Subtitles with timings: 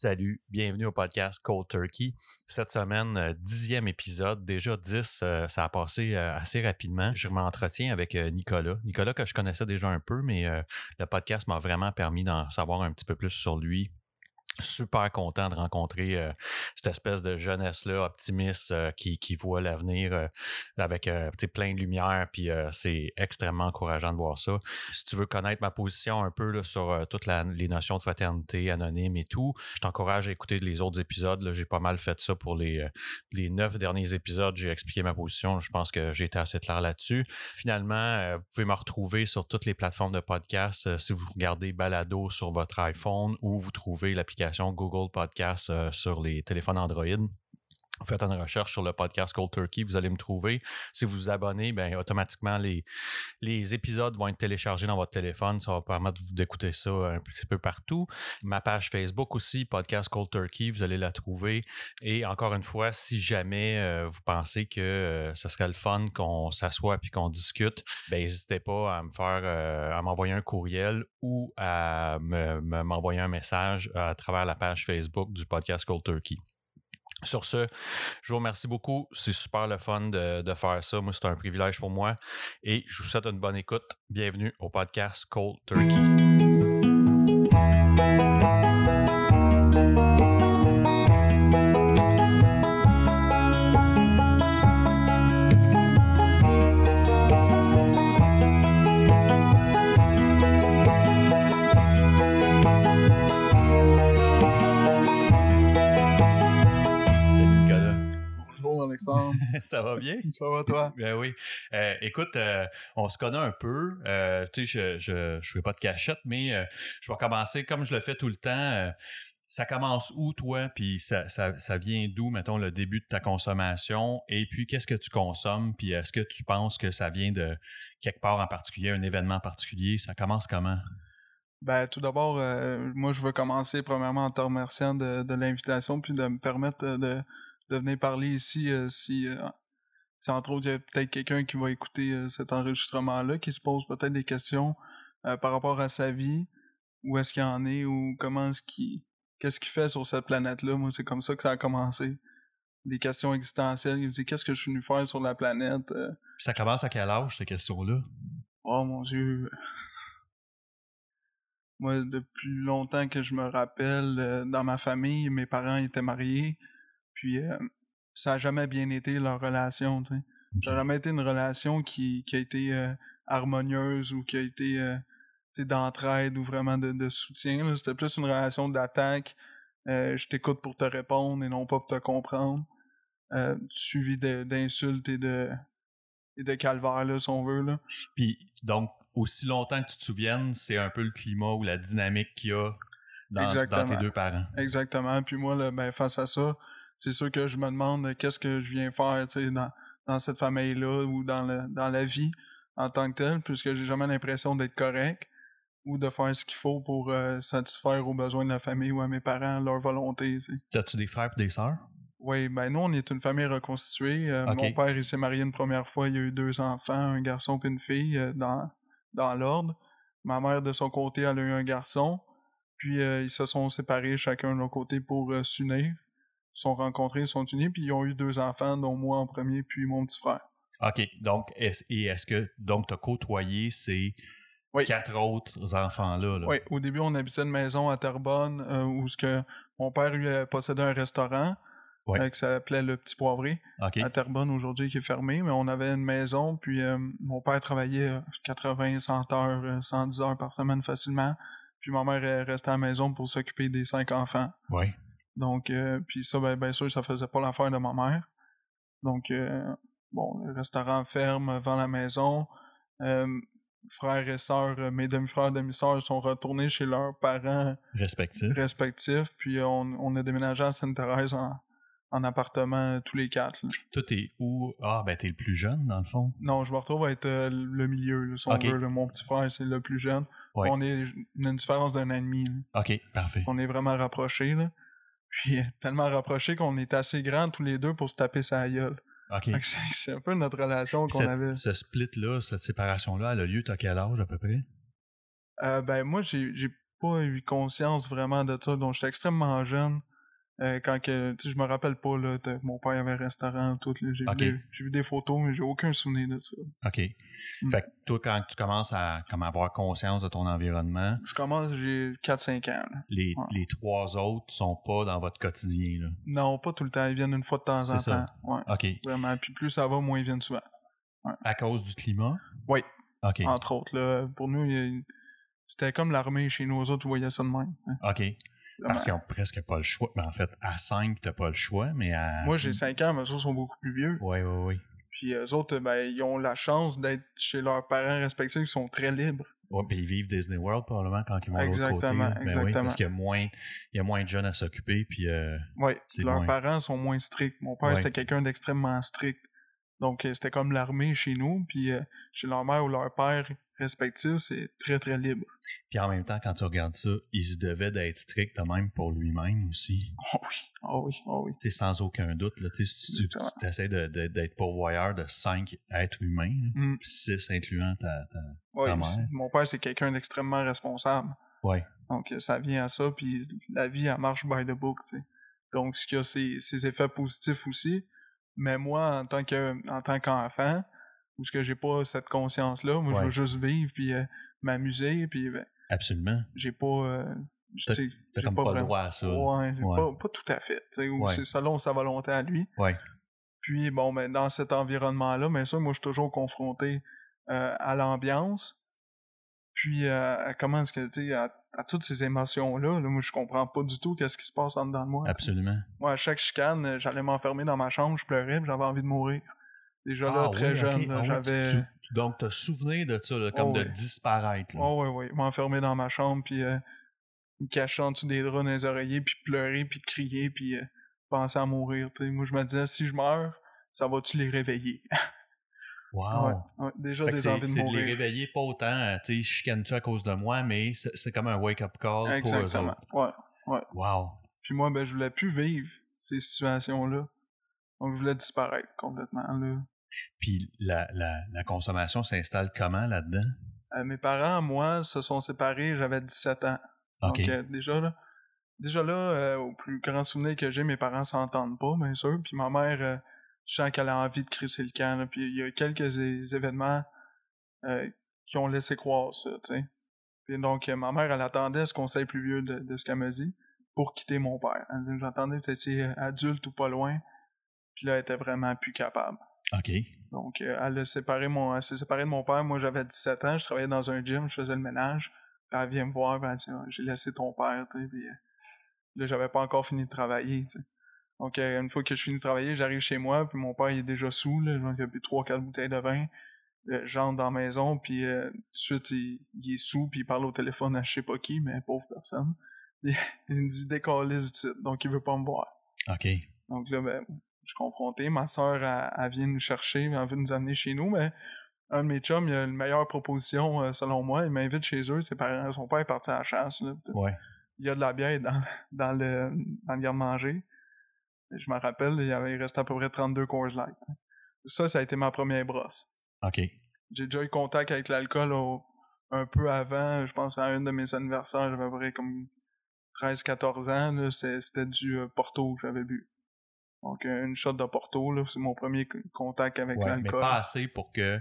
[0.00, 2.14] Salut, bienvenue au podcast Cold Turkey.
[2.46, 7.10] Cette semaine, euh, dixième épisode, déjà dix, euh, ça a passé euh, assez rapidement.
[7.16, 8.76] Je m'entretiens avec Nicolas.
[8.84, 10.46] Nicolas que je connaissais déjà un peu, mais
[11.00, 13.90] le podcast m'a vraiment permis d'en savoir un petit peu plus sur lui,
[14.60, 16.32] super content de rencontrer euh,
[16.74, 20.28] cette espèce de jeunesse-là, optimiste, euh, qui, qui voit l'avenir euh,
[20.76, 21.10] avec
[21.52, 24.58] plein de lumière, puis c'est extrêmement encourageant de voir ça.
[24.92, 29.16] Si tu veux connaître ma position un peu sur toutes les notions de fraternité anonyme
[29.16, 31.52] et tout, je t'encourage à écouter les autres épisodes.
[31.52, 32.86] J'ai pas mal fait ça pour les,
[33.32, 34.56] les neuf derniers épisodes.
[34.56, 35.60] J'ai expliqué ma position.
[35.60, 37.26] Je pense que j'ai été assez clair là-dessus.
[37.54, 42.30] Finalement, vous pouvez me retrouver sur toutes les plateformes de podcast si vous regardez Balado
[42.30, 47.04] sur votre iPhone ou vous trouvez l'application Google Podcast euh, sur les téléphones Android.
[48.06, 50.62] Faites une recherche sur le podcast Cold Turkey, vous allez me trouver.
[50.92, 52.84] Si vous vous abonnez, bien, automatiquement, les,
[53.40, 55.60] les épisodes vont être téléchargés dans votre téléphone.
[55.60, 58.06] Ça va permettre d'écouter ça un petit peu partout.
[58.42, 61.64] Ma page Facebook aussi, podcast Cold Turkey, vous allez la trouver.
[62.02, 66.06] Et encore une fois, si jamais euh, vous pensez que euh, ce serait le fun
[66.14, 70.42] qu'on s'assoie et qu'on discute, ben, n'hésitez pas à me faire, euh, à m'envoyer un
[70.42, 76.36] courriel ou à m'envoyer un message à travers la page Facebook du podcast Cold Turkey.
[77.24, 77.66] Sur ce,
[78.22, 79.08] je vous remercie beaucoup.
[79.12, 81.00] C'est super le fun de, faire ça.
[81.00, 82.14] Moi, c'est un privilège pour moi.
[82.62, 83.90] Et je vous souhaite une bonne écoute.
[84.08, 85.84] Bienvenue au podcast Cold Turkey.
[109.62, 110.16] ça va bien?
[110.32, 110.92] Ça va toi?
[110.96, 111.34] Ben oui.
[111.72, 113.98] Euh, écoute, euh, on se connaît un peu.
[114.06, 116.66] Euh, tu sais, je ne fais pas de cachette, mais
[117.00, 118.92] je vais commencer comme je le fais tout le temps.
[119.48, 120.68] ça commence où, toi?
[120.74, 124.20] Puis ça, ça, vient d'où, mettons, le début de ta consommation?
[124.28, 125.74] Et puis, qu'est-ce que tu consommes?
[125.76, 127.56] Puis est-ce que tu penses que ça vient de
[128.00, 129.98] quelque part en particulier, un événement particulier?
[129.98, 130.78] Ça commence comment?
[131.60, 132.36] Ben, tout d'abord,
[132.94, 136.98] moi, je veux commencer premièrement en te remerciant de, de l'invitation puis de me permettre
[136.98, 137.20] de
[137.70, 139.36] de venir parler ici euh, si, euh,
[140.18, 143.52] si entre autres il y a peut-être quelqu'un qui va écouter euh, cet enregistrement-là, qui
[143.52, 144.74] se pose peut-être des questions
[145.42, 146.46] par rapport à sa vie,
[147.02, 149.02] où est-ce qu'il en est, ou comment est-ce qu'il
[149.40, 150.76] qu'est-ce qu'il fait sur cette planète-là.
[150.76, 152.16] Moi, c'est comme ça que ça a commencé.
[152.84, 153.98] Des questions existentielles.
[153.98, 155.92] Il dit qu'est-ce que je suis venu faire sur la planète.
[156.38, 158.00] ça commence à quel âge, ces questions-là?
[158.62, 159.50] Oh mon Dieu.
[161.80, 166.56] Moi, depuis longtemps que je me rappelle, dans ma famille, mes parents étaient mariés.
[167.18, 167.58] Puis euh,
[168.14, 170.22] ça a jamais bien été leur relation, tu sais.
[170.62, 172.94] Ça n'a jamais été une relation qui, qui a été euh,
[173.26, 174.96] harmonieuse ou qui a été euh,
[175.58, 177.74] d'entraide ou vraiment de, de soutien.
[177.74, 179.34] C'était plus une relation d'attaque.
[179.86, 182.64] je t'écoute pour te répondre et non pas pour te comprendre.
[183.68, 185.50] suivi d'insultes et de
[186.36, 187.62] et de calvaire, là, si on veut.
[187.62, 187.80] Là.
[188.14, 191.76] Puis donc, aussi longtemps que tu te souviennes, c'est un peu le climat ou la
[191.76, 192.70] dynamique qu'il y a
[193.32, 194.46] dans, dans, tes deux parents.
[194.56, 195.20] Exactement.
[195.24, 196.56] Puis moi, là, ben, face à ça,
[196.98, 199.70] c'est sûr que je me demande euh, qu'est-ce que je viens faire dans,
[200.06, 202.32] dans cette famille-là ou dans, le, dans la vie
[202.76, 205.22] en tant que telle, puisque j'ai jamais l'impression d'être correct
[205.84, 209.00] ou de faire ce qu'il faut pour euh, satisfaire aux besoins de la famille ou
[209.00, 210.38] à mes parents, leur volonté.
[210.74, 211.78] As-tu des frères et des sœurs?
[212.18, 214.28] Oui, ben nous, on est une famille reconstituée.
[214.28, 217.22] Euh, mon père, il s'est marié une première fois, il a eu deux enfants, un
[217.22, 218.68] garçon et une fille, dans,
[219.14, 219.78] dans l'ordre.
[220.24, 222.18] Ma mère, de son côté, elle a eu un garçon.
[222.76, 225.94] Puis ils se sont séparés chacun de leur côté pour s'unir
[226.52, 229.86] sont rencontrés, sont unis, puis ils ont eu deux enfants, dont moi en premier, puis
[229.86, 230.40] mon petit frère.
[230.80, 231.00] OK.
[231.20, 234.14] Donc, est et est-ce que donc tu as côtoyé ces
[234.86, 236.46] quatre autres enfants-là?
[236.46, 236.58] Oui.
[236.70, 239.42] Au début, on habitait une maison à Terrebonne euh, où ce que
[239.78, 241.56] mon père lui possédait un restaurant.
[242.16, 245.92] Euh, qui s'appelait le Petit Poivré à Terrebonne aujourd'hui qui est fermé, mais on avait
[245.92, 248.10] une maison, puis euh, mon père travaillait
[248.44, 251.34] 80, 100 heures, 110 heures par semaine facilement,
[251.80, 254.50] puis ma mère restait à la maison pour s'occuper des cinq enfants.
[254.70, 254.86] Oui.
[255.38, 258.28] Donc, euh, puis ça, ben, bien sûr, ça faisait pas l'affaire de ma mère.
[259.04, 259.64] Donc, euh,
[260.12, 262.46] bon, le restaurant ferme devant la maison.
[263.00, 263.26] Euh,
[263.88, 268.52] frères et sœurs, mes demi-frères, demi-sœurs sont retournés chez leurs parents respectifs.
[268.52, 271.56] respectifs puis on, on a déménagé à Sainte-Thérèse en,
[272.10, 273.60] en appartement tous les quatre.
[273.92, 274.72] Toi, t'es où?
[274.82, 276.32] Ah, ben t'es le plus jeune, dans le fond?
[276.40, 278.58] Non, je me retrouve à être le milieu, le son
[278.90, 280.24] Mon petit frère, c'est le plus jeune.
[280.54, 281.04] On est
[281.36, 282.48] une différence d'un an et demi.
[282.74, 283.44] OK, parfait.
[283.46, 284.72] On est vraiment rapprochés, là.
[285.30, 288.96] Puis tellement rapprochés qu'on est assez grands tous les deux pour se taper sa gueule.
[289.30, 289.50] OK.
[289.92, 291.54] C'est un peu notre relation qu'on avait.
[291.54, 294.64] Ce split-là, cette séparation-là, elle a lieu à quel âge à peu près?
[295.62, 296.70] Euh, ben moi, j'ai
[297.00, 298.76] pas eu conscience vraiment de ça.
[298.76, 300.00] Donc, j'étais extrêmement jeune.
[300.60, 304.10] Euh, quand que, je me rappelle pas, là, mon père avait un restaurant, tout, là.
[304.14, 304.40] J'ai Ok.
[304.42, 306.56] vu, vu des photos, mais j'ai aucun souvenir de ça.
[306.86, 307.00] OK.
[307.62, 307.70] Mm.
[307.70, 311.72] Fait que toi, quand tu commences à comme avoir conscience de ton environnement, Je commence,
[311.74, 313.44] j'ai 4-5 ans, les, Ouais.
[313.52, 316.00] les trois autres sont pas dans votre quotidien.
[316.02, 316.08] Là?
[316.26, 317.06] Non, pas tout le temps.
[317.06, 318.26] Ils viennent une fois de temps en ça.
[318.42, 318.54] temps.
[318.56, 318.86] Ouais, OK.
[319.04, 319.36] vraiment.
[319.36, 320.60] Puis plus ça va, moins ils viennent souvent.
[321.44, 322.36] À cause du climat?
[322.66, 322.80] Oui.
[323.22, 323.42] OK.
[323.46, 324.26] Entre autres, là.
[324.34, 324.66] Pour nous,
[325.66, 327.74] c'était comme l'armée chez nous autres, tu voyais ça de même.
[327.86, 327.96] hein.
[328.10, 328.22] OK.
[328.82, 330.10] Parce qu'ils ont presque pas le choix.
[330.16, 332.42] Mais en fait, à 5, t'as pas le choix, mais à.
[332.44, 334.18] Moi, j'ai 5 ans, mais eux autres sont beaucoup plus vieux.
[334.20, 334.80] Oui, oui, oui.
[335.10, 338.88] Puis eux autres, ben, ils ont la chance d'être chez leurs parents respectifs qui sont
[338.88, 339.44] très libres.
[339.70, 341.68] Ouais, puis ils vivent Disney World probablement quand ils vont côté.
[341.68, 342.30] Exactement, là.
[342.30, 342.82] Ben oui, exactement.
[342.84, 343.40] parce qu'il y a moins,
[343.92, 347.18] il y a moins de jeunes à s'occuper, puis euh, Oui, leurs parents sont moins
[347.18, 347.60] stricts.
[347.60, 347.96] Mon père, Ouais.
[347.96, 349.40] c'était quelqu'un d'extrêmement strict.
[350.00, 351.64] Donc, euh, c'était comme l'armée chez nous.
[351.68, 352.00] Puis euh,
[352.32, 355.44] chez leur mère ou leur père respectifs, c'est très, très libre.
[355.88, 358.90] puis en même temps, quand tu regardes ça, il se devait d'être strict de même
[358.90, 360.12] pour lui-même aussi.
[360.34, 361.52] Oh oui, oh oui, oh oui.
[361.60, 366.20] Tu sais, sans aucun doute, là, tu tu, tu essaies d'être pourvoyeur de 5 êtres
[366.22, 366.96] humains, Mm.
[367.02, 368.38] 6 incluant ta, ta...
[368.74, 369.06] Ouais, Ta mère.
[369.06, 371.28] c'est- mon père, c'est quelqu'un d'extrêmement responsable.
[371.62, 371.84] Ouais.
[372.10, 375.22] Donc, ça vient à ça, puis la vie, elle marche by the book, tu sais.
[375.72, 378.04] Donc, ce qui a ses, ses effets positifs aussi.
[378.58, 380.84] Mais moi, en tant que en tant qu'enfant,
[381.38, 384.24] où ce que j'ai pas cette conscience-là, moi, je veux juste vivre, puis euh,
[384.62, 386.42] m'amuser, puis ben, Absolument.
[386.54, 386.86] j'ai pas...
[386.86, 387.34] euh,
[387.86, 388.10] T'as j'ai
[388.42, 389.28] comme pas, le droit à ça.
[389.28, 389.72] Ouais.
[389.72, 391.32] Pas, pas tout à fait, Ouais.
[391.32, 392.66] c'est selon sa volonté à lui.
[392.78, 392.96] Ouais.
[393.60, 397.02] Puis bon, ben, dans cet environnement-là, bien sûr, moi, je suis toujours confronté
[397.50, 398.82] euh, à l'ambiance.
[399.74, 403.20] Puis euh, à comment est-ce que, tu sais, à, à toutes ces émotions-là, là, moi,
[403.22, 405.28] je comprends pas du tout qu'est-ce qui se passe en dedans de moi.
[405.28, 405.76] Absolument.
[406.00, 409.06] Moi, à chaque chicane, j'allais m'enfermer dans ma chambre, je pleurais, puis j'avais envie de
[409.06, 409.42] mourir.
[410.06, 411.70] Déjà là, Ah très oui, jeune, là, Ah oui, j'avais...
[411.72, 413.92] tu- tu- donc, t'as souvenir de ça, là, comme Oh de oui.
[413.92, 414.74] disparaître.
[414.74, 414.80] là.
[414.82, 416.78] Oh, ouais, ouais, m'enfermer dans ma chambre, puis euh,
[417.60, 420.82] me cacher en dessous des draps dans les oreillers, puis pleurer, puis crier, puis euh,
[421.28, 422.30] penser à mourir, tu sais.
[422.30, 423.54] Moi, je me disais, si je meurs,
[423.92, 425.02] ça va-tu les réveiller?
[426.12, 426.46] Wow.
[426.46, 429.36] Ouais, ouais, déjà Fait des envies de c'est de les réveiller pas autant, euh, tu
[429.36, 432.96] sais, chicane-tu à cause de moi, mais c'est, comme un wake-up call pour eux Exactement.
[433.12, 433.34] autres.
[433.66, 433.80] Ouais.
[433.92, 434.30] Wow.
[434.62, 435.88] Puis moi, ben, je voulais plus vivre
[436.18, 437.28] ces situations-là.
[438.00, 439.76] Donc, je voulais disparaître complètement, là.
[440.40, 443.46] Puis la, la, la consommation s'installe comment là-dedans?
[443.96, 446.78] Euh, mes parents, moi, se sont séparés, j'avais 17 ans.
[447.22, 447.38] OK.
[447.38, 448.14] Donc, euh, déjà là,
[448.78, 452.38] déjà là, euh, au plus grand souvenir que j'ai, mes parents s'entendent pas, bien sûr.
[452.42, 453.20] Puis ma mère,
[453.68, 455.18] je sens qu'elle a envie de crisser le camp.
[455.18, 455.26] là.
[455.26, 456.18] Puis il y a quelques
[456.54, 457.02] événements
[457.84, 458.08] euh,
[458.46, 459.84] qui ont laissé croire ça, tu sais.
[460.46, 463.16] Puis donc, euh, ma mère, elle attendait ce conseil plus vieux de, de ce qu'elle
[463.16, 463.54] me dit
[463.94, 464.86] pour quitter mon père.
[464.90, 467.18] Elle dit, J'entendais que c'était euh, adulte ou pas loin.
[467.94, 469.36] Puis là, elle était vraiment plus capable.
[469.72, 469.90] OK.
[470.32, 472.64] Donc, euh, elle, a séparé mon, elle s'est séparée de mon père.
[472.64, 473.58] Moi, j'avais 17 ans.
[473.58, 474.48] Je travaillais dans un gym.
[474.48, 475.30] Je faisais le ménage.
[475.68, 476.40] Puis elle vient me voir.
[476.40, 477.86] Puis elle dit Ah, J'ai laissé ton père.
[477.90, 478.32] Tu sais, puis euh,
[479.16, 480.64] là, j'avais pas encore fini de travailler.
[480.64, 480.84] tu sais.
[481.40, 483.48] Donc, euh, une fois que je finis de travailler, j'arrive chez moi.
[483.48, 484.60] Puis mon père, il est déjà sous.
[484.60, 486.26] Là, donc, il a bu 3-4 bouteilles de vin.
[486.90, 487.98] Euh, J'entre dans la maison.
[487.98, 490.08] Puis euh, tout de suite, il, il est sous.
[490.08, 492.54] Puis il parle au téléphone à je sais pas qui, mais pauvre personne.
[493.02, 493.14] Puis,
[493.48, 494.82] il me dit Décalisse du titre.
[494.82, 495.68] Donc, il veut pas me voir.
[496.08, 496.26] OK.
[496.68, 497.24] Donc là, ben,
[497.62, 498.28] je suis confronté.
[498.28, 501.30] Ma soeur, elle, elle vient nous chercher, elle veut nous amener chez nous, mais
[501.90, 504.44] un de mes chums, il a une meilleure proposition, euh, selon moi.
[504.44, 505.20] Il m'invite chez eux.
[505.22, 506.80] Ses parents, son père est parti à la chasse.
[506.80, 506.94] là.
[507.14, 507.36] Ouais.
[507.78, 508.60] Il y a de la bière dans,
[508.90, 509.52] dans le,
[509.84, 510.62] dans le garde-manger.
[511.50, 513.94] Je me rappelle, il, y avait, il restait à peu près 32 Coors Light.
[514.64, 516.06] Ça, ça a été ma première brosse.
[516.42, 516.60] OK.
[517.12, 518.52] J'ai déjà eu contact avec l'alcool
[519.30, 520.26] un peu avant.
[520.26, 522.48] Je pense à un de mes anniversaires, j'avais à peu près comme
[523.22, 524.30] 13-14 ans.
[524.60, 526.28] C'était du euh, Porto que j'avais bu.
[527.02, 530.40] Donc, euh, une shot de Porto, là, c'est mon premier contact avec Ouais, mais l'alcool.
[530.40, 531.40] pas assez pour que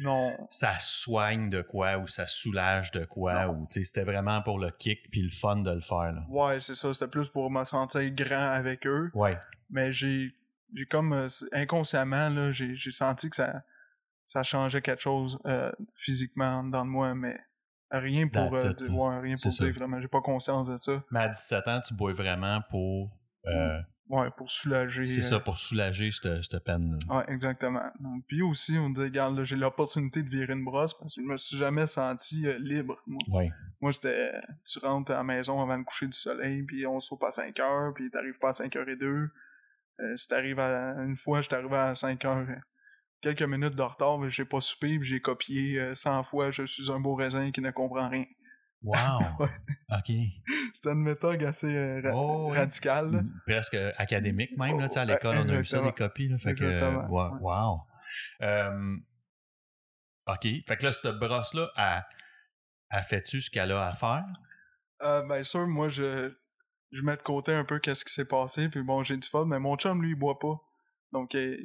[0.00, 3.52] Non, ça soigne de quoi ou ça soulage de quoi Non.
[3.52, 6.24] ou tu sais c'était vraiment pour le kick puis le fun de le faire là.
[6.30, 6.92] ouais, c'est ça.
[6.94, 9.10] C'était plus pour me sentir grand avec eux.
[9.14, 9.38] Ouais.
[9.70, 10.32] Mais j'ai
[10.74, 13.62] j'ai comme euh, inconsciemment, là, j'ai senti que ça,
[14.24, 17.38] ça changeait quelque chose euh, physiquement dans moi, mais
[17.90, 19.64] rien pour, euh, it, ouais, rien pour ça.
[19.64, 20.00] dire vraiment.
[20.00, 21.04] J'ai pas conscience de ça.
[21.10, 23.10] Mais à 17 ans, tu bois vraiment pour
[23.46, 23.78] euh,
[24.12, 25.06] Ouais, pour soulager.
[25.06, 27.16] c'est euh, ça pour soulager cette, cette peine là.
[27.16, 27.90] Ouais, exactement.
[27.98, 31.16] Donc, puis aussi, on me dit, regarde, là, j'ai l'opportunité de virer une brosse parce
[31.16, 33.00] que je me suis jamais senti euh, libre.
[33.06, 33.50] Moi, Ouais.
[33.80, 37.00] Moi, c'était, euh, tu rentres à la maison avant le coucher du soleil, puis on
[37.00, 39.28] saute à 5 heures, puis t'arrives pas à 5 heures et deux.
[40.00, 42.56] Euh, si t'arrives à, une fois, j'étais arrivé à 5 heures, euh,
[43.20, 46.64] quelques minutes de retard, mais j'ai pas soupé, puis j'ai copié euh, 100 fois, je
[46.64, 48.24] suis un beau raisin qui ne comprend rien.
[48.82, 48.96] Wow.
[49.38, 49.48] Ouais.
[49.90, 50.12] OK.
[50.74, 52.58] C'était une méthode assez euh, ra- Oh, ouais.
[52.58, 53.10] radicale.
[53.12, 53.20] là.
[53.46, 56.54] Presque académique même là, à Oh, l'école on a eu ça des copies là, fait
[56.54, 57.80] que wow.
[58.42, 58.96] Euh,
[60.26, 62.04] OK, fait que là cette brosse là a
[62.90, 64.24] a fait-tu ce qu'elle a à faire?
[65.02, 66.30] Euh, bien sûr, moi, je,
[66.90, 69.46] je mets de côté un peu qu'est-ce qui s'est passé, puis bon, j'ai du fun,
[69.46, 70.60] mais mon chum, lui, il boit pas.
[71.10, 71.56] Donc, euh,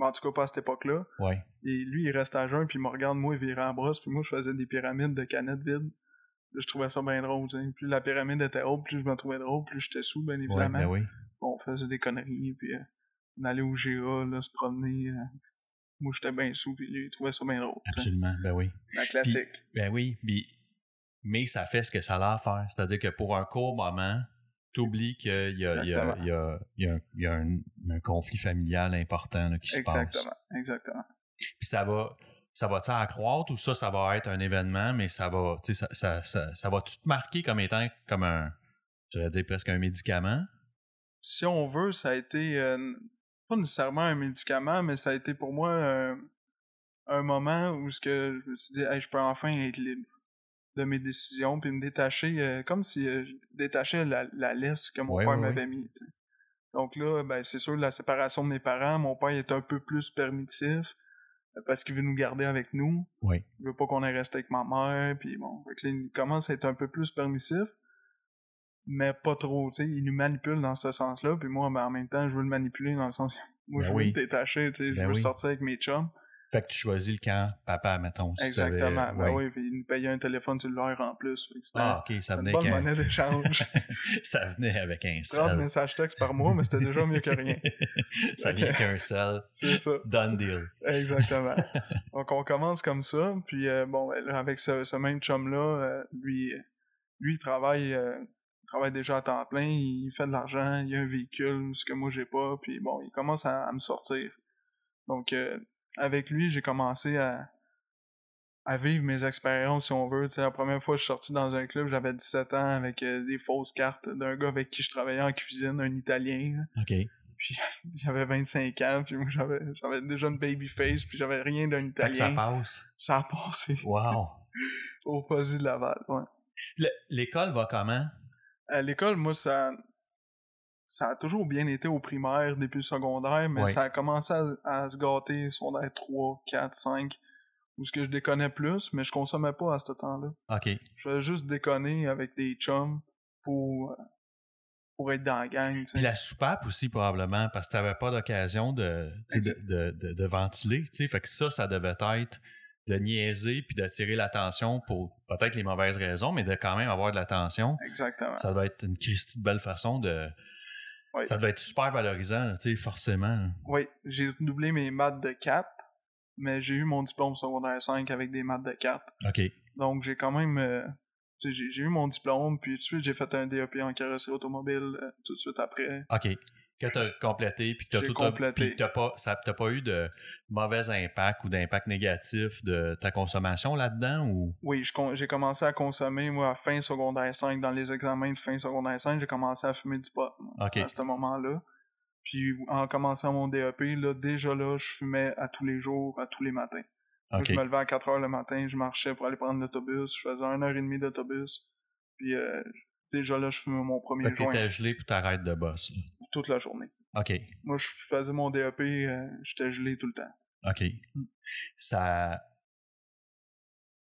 [0.00, 1.04] en tout cas, pas à cette époque-là.
[1.18, 1.44] Ouais.
[1.66, 4.10] Et lui, il reste à jeun, puis il me regarde, moi, virer en brosse, puis
[4.10, 5.90] moi, je faisais des pyramides de canettes vides.
[6.58, 7.48] Je trouvais ça bien drôle.
[7.74, 10.44] Plus la pyramide était haute, plus je me trouvais drôle, plus j'étais sous, bien Ouais,
[10.44, 10.78] évidemment.
[10.78, 11.00] ben oui.
[11.40, 12.78] On faisait des conneries, puis euh,
[13.40, 15.08] on allait au GA, là, se promener.
[15.10, 15.14] euh,
[16.00, 17.80] moi, j'étais bien sous, puis lui, il trouvait ça bien drôle.
[17.86, 18.34] Absolument.
[18.42, 18.70] Ben oui.
[18.94, 19.64] La classique.
[19.74, 20.18] Ben oui.
[21.22, 22.66] mais ça fait ce que ça a l'air à faire.
[22.68, 24.20] C'est-à-dire que pour un court moment,
[24.72, 26.58] t'oublies qu'il y a, Exactement.
[27.90, 29.94] un, conflit familial important là, qui se passe.
[29.94, 31.04] Exactement, exactement.
[31.36, 32.16] Puis ça va,
[32.52, 35.86] ça va-tu accroître ou ça, ça va être un événement, mais ça va, tu sais,
[35.86, 38.52] ça, ça, ça, ça va-tu te marquer comme étant comme un,
[39.10, 40.44] j'allais dire presque un médicament?
[41.20, 42.94] Si on veut, ça a été euh,
[43.48, 46.18] pas nécessairement un médicament, mais ça a été pour moi un,
[47.06, 50.06] un moment où ce que je me suis dit, hey, je peux enfin être libre
[50.76, 54.90] de mes décisions, puis me détacher, euh, comme si euh, je détachais la, la laisse
[54.90, 55.90] que mon Ouais, père ouais, m'avait mis.
[55.92, 56.12] tu sais.
[56.74, 59.80] Donc là, ben c'est sûr, la séparation de mes parents, mon père est un peu
[59.80, 61.01] plus permissif euh,
[61.66, 63.04] parce qu'il veut nous garder avec nous.
[63.22, 63.44] Oui.
[63.60, 66.10] Il veut pas qu'on ait resté avec ma mère, puis bon, fait que là, il
[66.10, 67.68] commence à être un peu plus permissif,
[68.86, 71.90] mais pas trop, tu sais, il nous manipule dans ce sens-là, puis moi, ben, en
[71.90, 74.06] même temps, je veux le manipuler dans le sens que moi, Ben je veux oui.
[74.08, 75.20] me détacher, tu sais, je Ben veux oui.
[75.20, 76.08] sortir avec mes chums.
[76.52, 78.36] Fait que tu choisis le camp papa, mettons.
[78.36, 81.66] si Exactement, ben oui, puis il nous payait un téléphone cellulaire en plus, fait que
[81.66, 83.64] c'était Ah, ok, ça une venait bonne qu'un- monnaie d'échange.
[84.22, 85.58] ça venait avec un 30 sel.
[85.58, 87.56] messages textes par mois, mais c'était déjà mieux que rien.
[88.36, 89.42] ça vient qu'un sel.
[89.52, 89.92] C'est ça.
[90.04, 90.70] Done deal.
[90.84, 91.56] Exactement.
[92.12, 96.04] Donc on commence comme ça, puis euh, bon, ben, avec ce, ce même chum-là, euh,
[96.20, 96.52] lui,
[97.20, 98.18] lui il travaille, euh,
[98.62, 101.86] il travaille déjà à temps plein, il fait de l'argent, il a un véhicule, ce
[101.86, 104.30] que moi j'ai pas, puis bon, il commence à, à me sortir.
[105.08, 105.32] Donc
[105.98, 107.50] avec lui, j'ai commencé à,
[108.64, 110.28] à vivre mes expériences, si on veut.
[110.36, 113.24] La première fois que je suis sorti dans un club, j'avais 17 ans avec euh,
[113.26, 116.64] des fausses cartes d'un gars avec qui je travaillais en cuisine, un Italien.
[116.80, 116.92] OK.
[117.96, 121.90] J'avais 25 ans, puis moi j'avais j'avais déjà une baby face, puis j'avais rien d'un
[121.90, 122.34] que ça Italien.
[122.36, 122.84] passe.
[122.96, 124.28] Ça a passé Wow.
[125.06, 126.22] au Fuzzy de Laval, ouais.
[126.78, 128.06] Le- L'école va comment?
[128.68, 129.72] À l'école, moi, ça,
[130.96, 134.90] ça a toujours bien été au primaire, début secondaire, mais ça a commencé à, à
[134.90, 137.18] se gâter secondaire 3, 4, 5,
[137.78, 140.32] où ce que je déconnais plus, mais je consommais pas à ce temps-là.
[140.56, 140.68] OK.
[140.96, 143.00] Je faisais juste déconner avec des chums
[143.42, 143.94] pour, euh,
[144.96, 145.84] pour être dans la gang.
[145.92, 150.24] Puis la soupape aussi, probablement, parce que tu n'avais pas d'occasion de, de, de- de
[150.26, 150.82] ventiler.
[150.84, 151.08] tu sais.
[151.08, 152.40] Fait que ça, ça devait être
[152.88, 157.12] de niaiser puis d'attirer l'attention pour peut-être les mauvaises raisons, mais de quand même avoir
[157.12, 157.78] de l'attention.
[157.86, 158.36] Exactement.
[158.36, 160.28] Ça devait être une Christie de belle façon de.
[161.14, 161.26] Oui.
[161.26, 163.50] Ça devait être super valorisant, tu sais, forcément.
[163.66, 165.68] Oui, j'ai doublé mes maths de 4,
[166.38, 169.04] mais j'ai eu mon diplôme secondaire 5 avec des maths de 4.
[169.28, 169.40] OK.
[169.76, 170.86] Donc j'ai quand même euh,
[171.44, 174.98] j'ai eu mon diplôme puis tout de suite j'ai fait un DEP en carrosserie automobile
[175.00, 176.04] euh, tout de suite après.
[176.10, 176.28] OK.
[176.80, 178.54] Que tu as complété, puis que tu J'ai tout complété.
[178.54, 180.10] puis t'as pas, ça t'as pas eu de
[180.50, 184.54] mauvais impact ou d'impact négatif de ta consommation là-dedans ou?
[184.62, 184.82] Oui,
[185.14, 188.98] j'ai commencé à consommer moi à fin secondaire 5 dans les examens de fin secondaire
[188.98, 191.62] 5, j'ai commencé à fumer du pot moi, à ce moment-là.
[192.24, 196.26] Puis en commençant mon DEP là déjà là, je fumais à tous les jours, à
[196.26, 196.82] tous les matins.
[197.30, 197.44] Moi.
[197.44, 200.28] Je me levais à 4 heures le matin, je marchais pour aller prendre l'autobus, je
[200.28, 201.68] faisais une heure et demie d'autobus.
[202.18, 202.62] Puis euh,
[203.12, 205.90] déjà là, je fumais mon premier Fait joint t'étais gelé puis t'arrêtes de boss.
[205.94, 206.02] là.
[206.32, 206.86] toute la journée.
[207.14, 207.32] OK.
[207.64, 210.30] Moi, je faisais mon DEP, euh, j'étais gelé tout le temps.
[210.70, 210.82] OK.
[211.76, 212.42] Ça.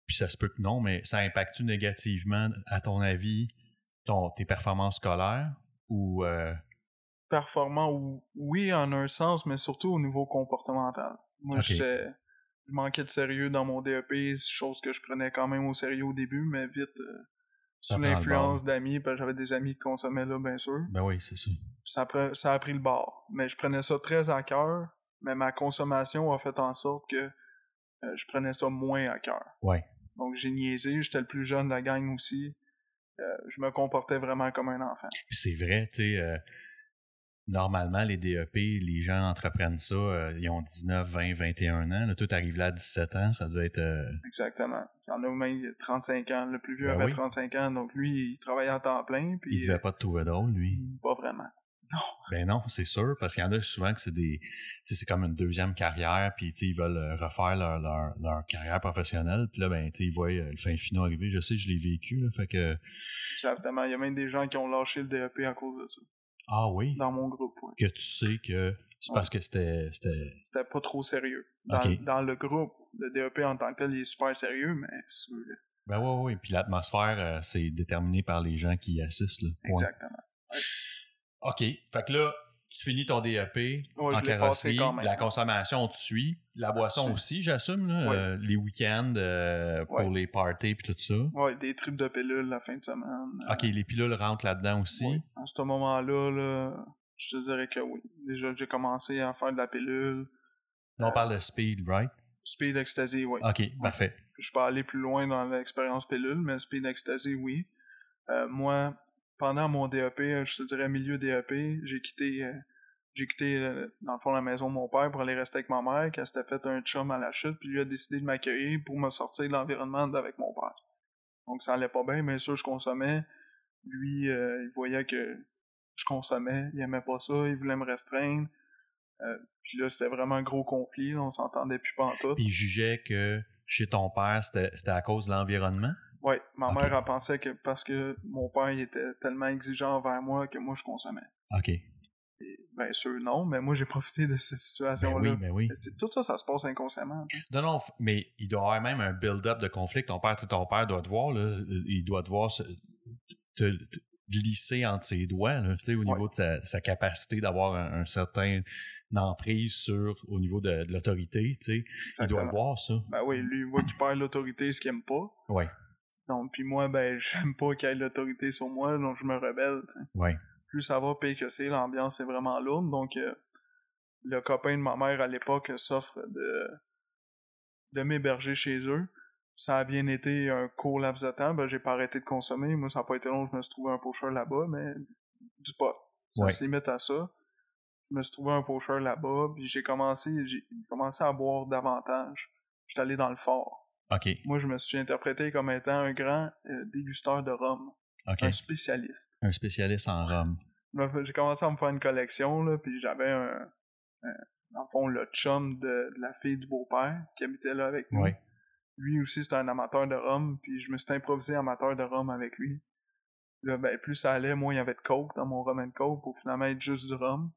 [0.06, 3.48] Puis ça se peut que non, mais ça impacte-tu négativement, à ton avis,
[4.04, 5.52] ton, tes performances scolaires
[5.88, 6.24] ou.
[6.24, 6.54] euh,
[7.28, 11.16] Performant, ou- oui, en un sens, mais surtout au niveau comportemental.
[11.42, 11.64] Moi, Ok.
[11.64, 12.06] j'étais...
[12.66, 16.04] Je manquais de sérieux dans mon DEP, chose que je prenais quand même au sérieux
[16.04, 17.18] au début, mais vite, euh,
[17.80, 20.78] sous l'influence d'amis, parce que j'avais des amis qui consommaient là, bien sûr.
[20.90, 21.50] Ben oui, c'est ça.
[21.84, 23.26] Ça a, pre- ça a pris le bord.
[23.30, 24.88] Mais je prenais ça très à cœur,
[25.22, 27.16] mais ma consommation a fait en sorte que
[28.04, 29.44] euh, je prenais ça moins à cœur.
[29.62, 29.84] Ouais.
[30.16, 32.56] Donc j'ai niaisé, j'étais le plus jeune de la gang aussi.
[33.20, 35.08] Euh, je me comportais vraiment comme un enfant.
[35.30, 36.36] C'est vrai, tu sais, euh,
[37.48, 42.06] normalement, les DEP, les gens entreprennent ça, euh, ils ont 19, 20, 21 ans.
[42.06, 43.78] Là, toi, t'arrives là à 17 ans, ça doit être...
[43.78, 44.84] euh, Exactement.
[45.06, 46.46] Il y en a même 35 ans.
[46.46, 47.12] Le plus vieux Ben avait oui.
[47.12, 50.24] 35 ans, donc lui, il travaillait à temps plein, il puis devait pas te trouver
[50.24, 50.74] drôle, lui.
[50.78, 51.48] euh, pas vraiment.
[52.30, 54.38] Ben non, c'est sûr, parce qu'il y en a souvent que c'est des...
[54.84, 59.62] C'est comme une deuxième carrière, puis ils veulent refaire leur, leur, leur carrière professionnelle, puis
[59.62, 61.30] là, ben, ils voient le fin finot arriver.
[61.30, 62.76] Je sais, je l'ai vécu, là, fait que...
[63.32, 63.84] Exactement.
[63.84, 66.00] Il y a même des gens qui ont lâché le DEP à cause de ça.
[66.48, 66.96] Ah oui?
[66.96, 67.72] Dans mon groupe, ouais.
[67.78, 69.90] Que tu sais que c'est parce que c'était...
[69.92, 71.46] c'était C'était pas trop sérieux.
[71.66, 75.26] Dans, le groupe, le DEP en tant que tel, il est super sérieux, mais si
[75.26, 76.36] tu veux, Ben oui, oui.
[76.42, 79.42] Puis l'atmosphère, euh, c'est déterminé par les gens qui y assistent.
[79.42, 79.50] Là.
[79.64, 79.82] Point.
[79.82, 80.18] Exactement.
[81.42, 81.58] OK.
[81.58, 82.32] Fait que là,
[82.70, 84.78] tu finis ton DEP Ouais, en carrosserie.
[85.02, 86.38] La consommation, tu suis.
[86.54, 87.86] La boisson aussi, j'assume.
[87.88, 91.14] là, euh, les week-ends euh, pour les parties puis tout ça.
[91.32, 93.44] Ouais, des tripes de pilules la fin de semaine.
[93.50, 95.06] OK, les pilules rentrent là-dedans aussi.
[95.06, 95.22] Ouais.
[95.36, 96.84] À ce moment-là, là,
[97.16, 98.00] je te dirais que oui.
[98.26, 100.26] Déjà, j'ai commencé à faire de la pilule.
[100.98, 102.10] Là, on parle de speed, right?
[102.44, 103.40] Speed Ecstasy, oui.
[103.42, 104.14] OK, parfait.
[104.38, 107.66] Je peux aller plus loin dans l'expérience pilule, mais Speed Ecstasy, oui.
[108.30, 108.94] Euh, moi,
[109.38, 112.52] pendant mon DEP, euh, je te dirais milieu DEP, j'ai quitté, euh,
[113.14, 115.70] j'ai quitté euh, dans le fond la maison de mon père pour aller rester avec
[115.70, 118.24] ma mère, qui s'était fait un chum à la chute, puis lui a décidé de
[118.24, 120.74] m'accueillir pour me sortir de l'environnement avec mon père.
[121.46, 123.24] Donc ça allait pas bien, bien sûr, je consommais.
[123.86, 125.38] Lui, il voyait que
[125.94, 128.48] je consommais, il aimait pas ça, il voulait me restreindre.
[129.62, 132.34] Puis là, c'était vraiment un gros conflit, là, on s'entendait plus pas en tout.
[132.36, 135.92] Il jugeait que chez ton père, c'était à cause de l'environnement?
[136.22, 140.20] Ouais, ma mère elle pensait que parce que mon père il était tellement exigeant envers
[140.22, 141.20] moi que moi je consommais.
[141.56, 141.70] OK.
[142.76, 145.30] Bien sûr non, mais moi j'ai profité de cette Ben situation-là.
[145.32, 145.66] oui, ben oui.
[145.68, 147.26] Mais c'est- Tout ça, ça se passe inconsciemment.
[147.30, 147.38] sais.
[147.50, 150.04] Non, non, mais il doit y avoir même un build-up de conflit.
[150.04, 152.62] Ton père, ton père doit te voir, là, il doit te voir se-
[153.56, 153.98] te, te
[154.30, 158.00] glisser entre ses doigts, là, tu sais, au niveau de sa, sa capacité d'avoir un,
[158.00, 158.60] un certain
[159.16, 161.84] emprise sur, au niveau de, de l'autorité, tu sais.
[162.20, 162.94] Il doit voir, ça.
[163.08, 165.32] Ben oui, lui, il voit qu'il perd l'autorité, ce qu'il aime pas.
[165.48, 165.68] Ouais,
[166.28, 169.36] Donc, puis moi, ben, j'aime pas qu'il y ait l'autorité sur moi, donc je me
[169.36, 169.82] rebelle.
[170.14, 170.36] ouais.
[170.68, 172.90] Plus ça va, pire que c'est, l'ambiance est vraiment lourde.
[172.90, 173.34] Donc, euh,
[174.24, 176.68] le copain de ma mère à l'époque s'offre de,
[177.92, 179.08] de m'héberger chez eux.
[179.54, 182.76] Ça a bien été un court laps de temps, ben, j'ai pas arrêté de consommer.
[182.76, 184.92] Moi, ça a pas été long, je me suis trouvé un pocheur là-bas, mais
[185.58, 185.96] du pot.
[186.36, 186.50] Ça Ouais.
[186.50, 187.30] se limite à ça.
[188.10, 192.52] Je me suis trouvé un pocheur là-bas, puis j'ai commencé, j'ai commencé à boire davantage.
[192.86, 193.87] J'étais allé dans le fort.
[194.10, 197.90] OK, Moi, je me suis interprété comme étant un grand euh, dégusteur de rhum,
[198.26, 198.42] OK.
[198.42, 199.34] un spécialiste.
[199.42, 200.56] Un spécialiste en rhum.
[201.24, 203.68] J'ai commencé à me faire une collection, là, puis j'avais un,
[204.22, 204.34] un-
[204.70, 208.06] dans le fond, le chum de, de la fille du beau-père qui habitait là avec.
[208.12, 208.38] Ouais.
[208.96, 212.30] Lui aussi, c'était un amateur de rhum, puis je me suis improvisé amateur de rhum
[212.30, 212.82] avec lui.
[213.62, 215.90] Là, ben, plus ça allait, moins il y avait de coke dans mon rhum and
[215.90, 217.52] coke pour finalement être juste du rhum.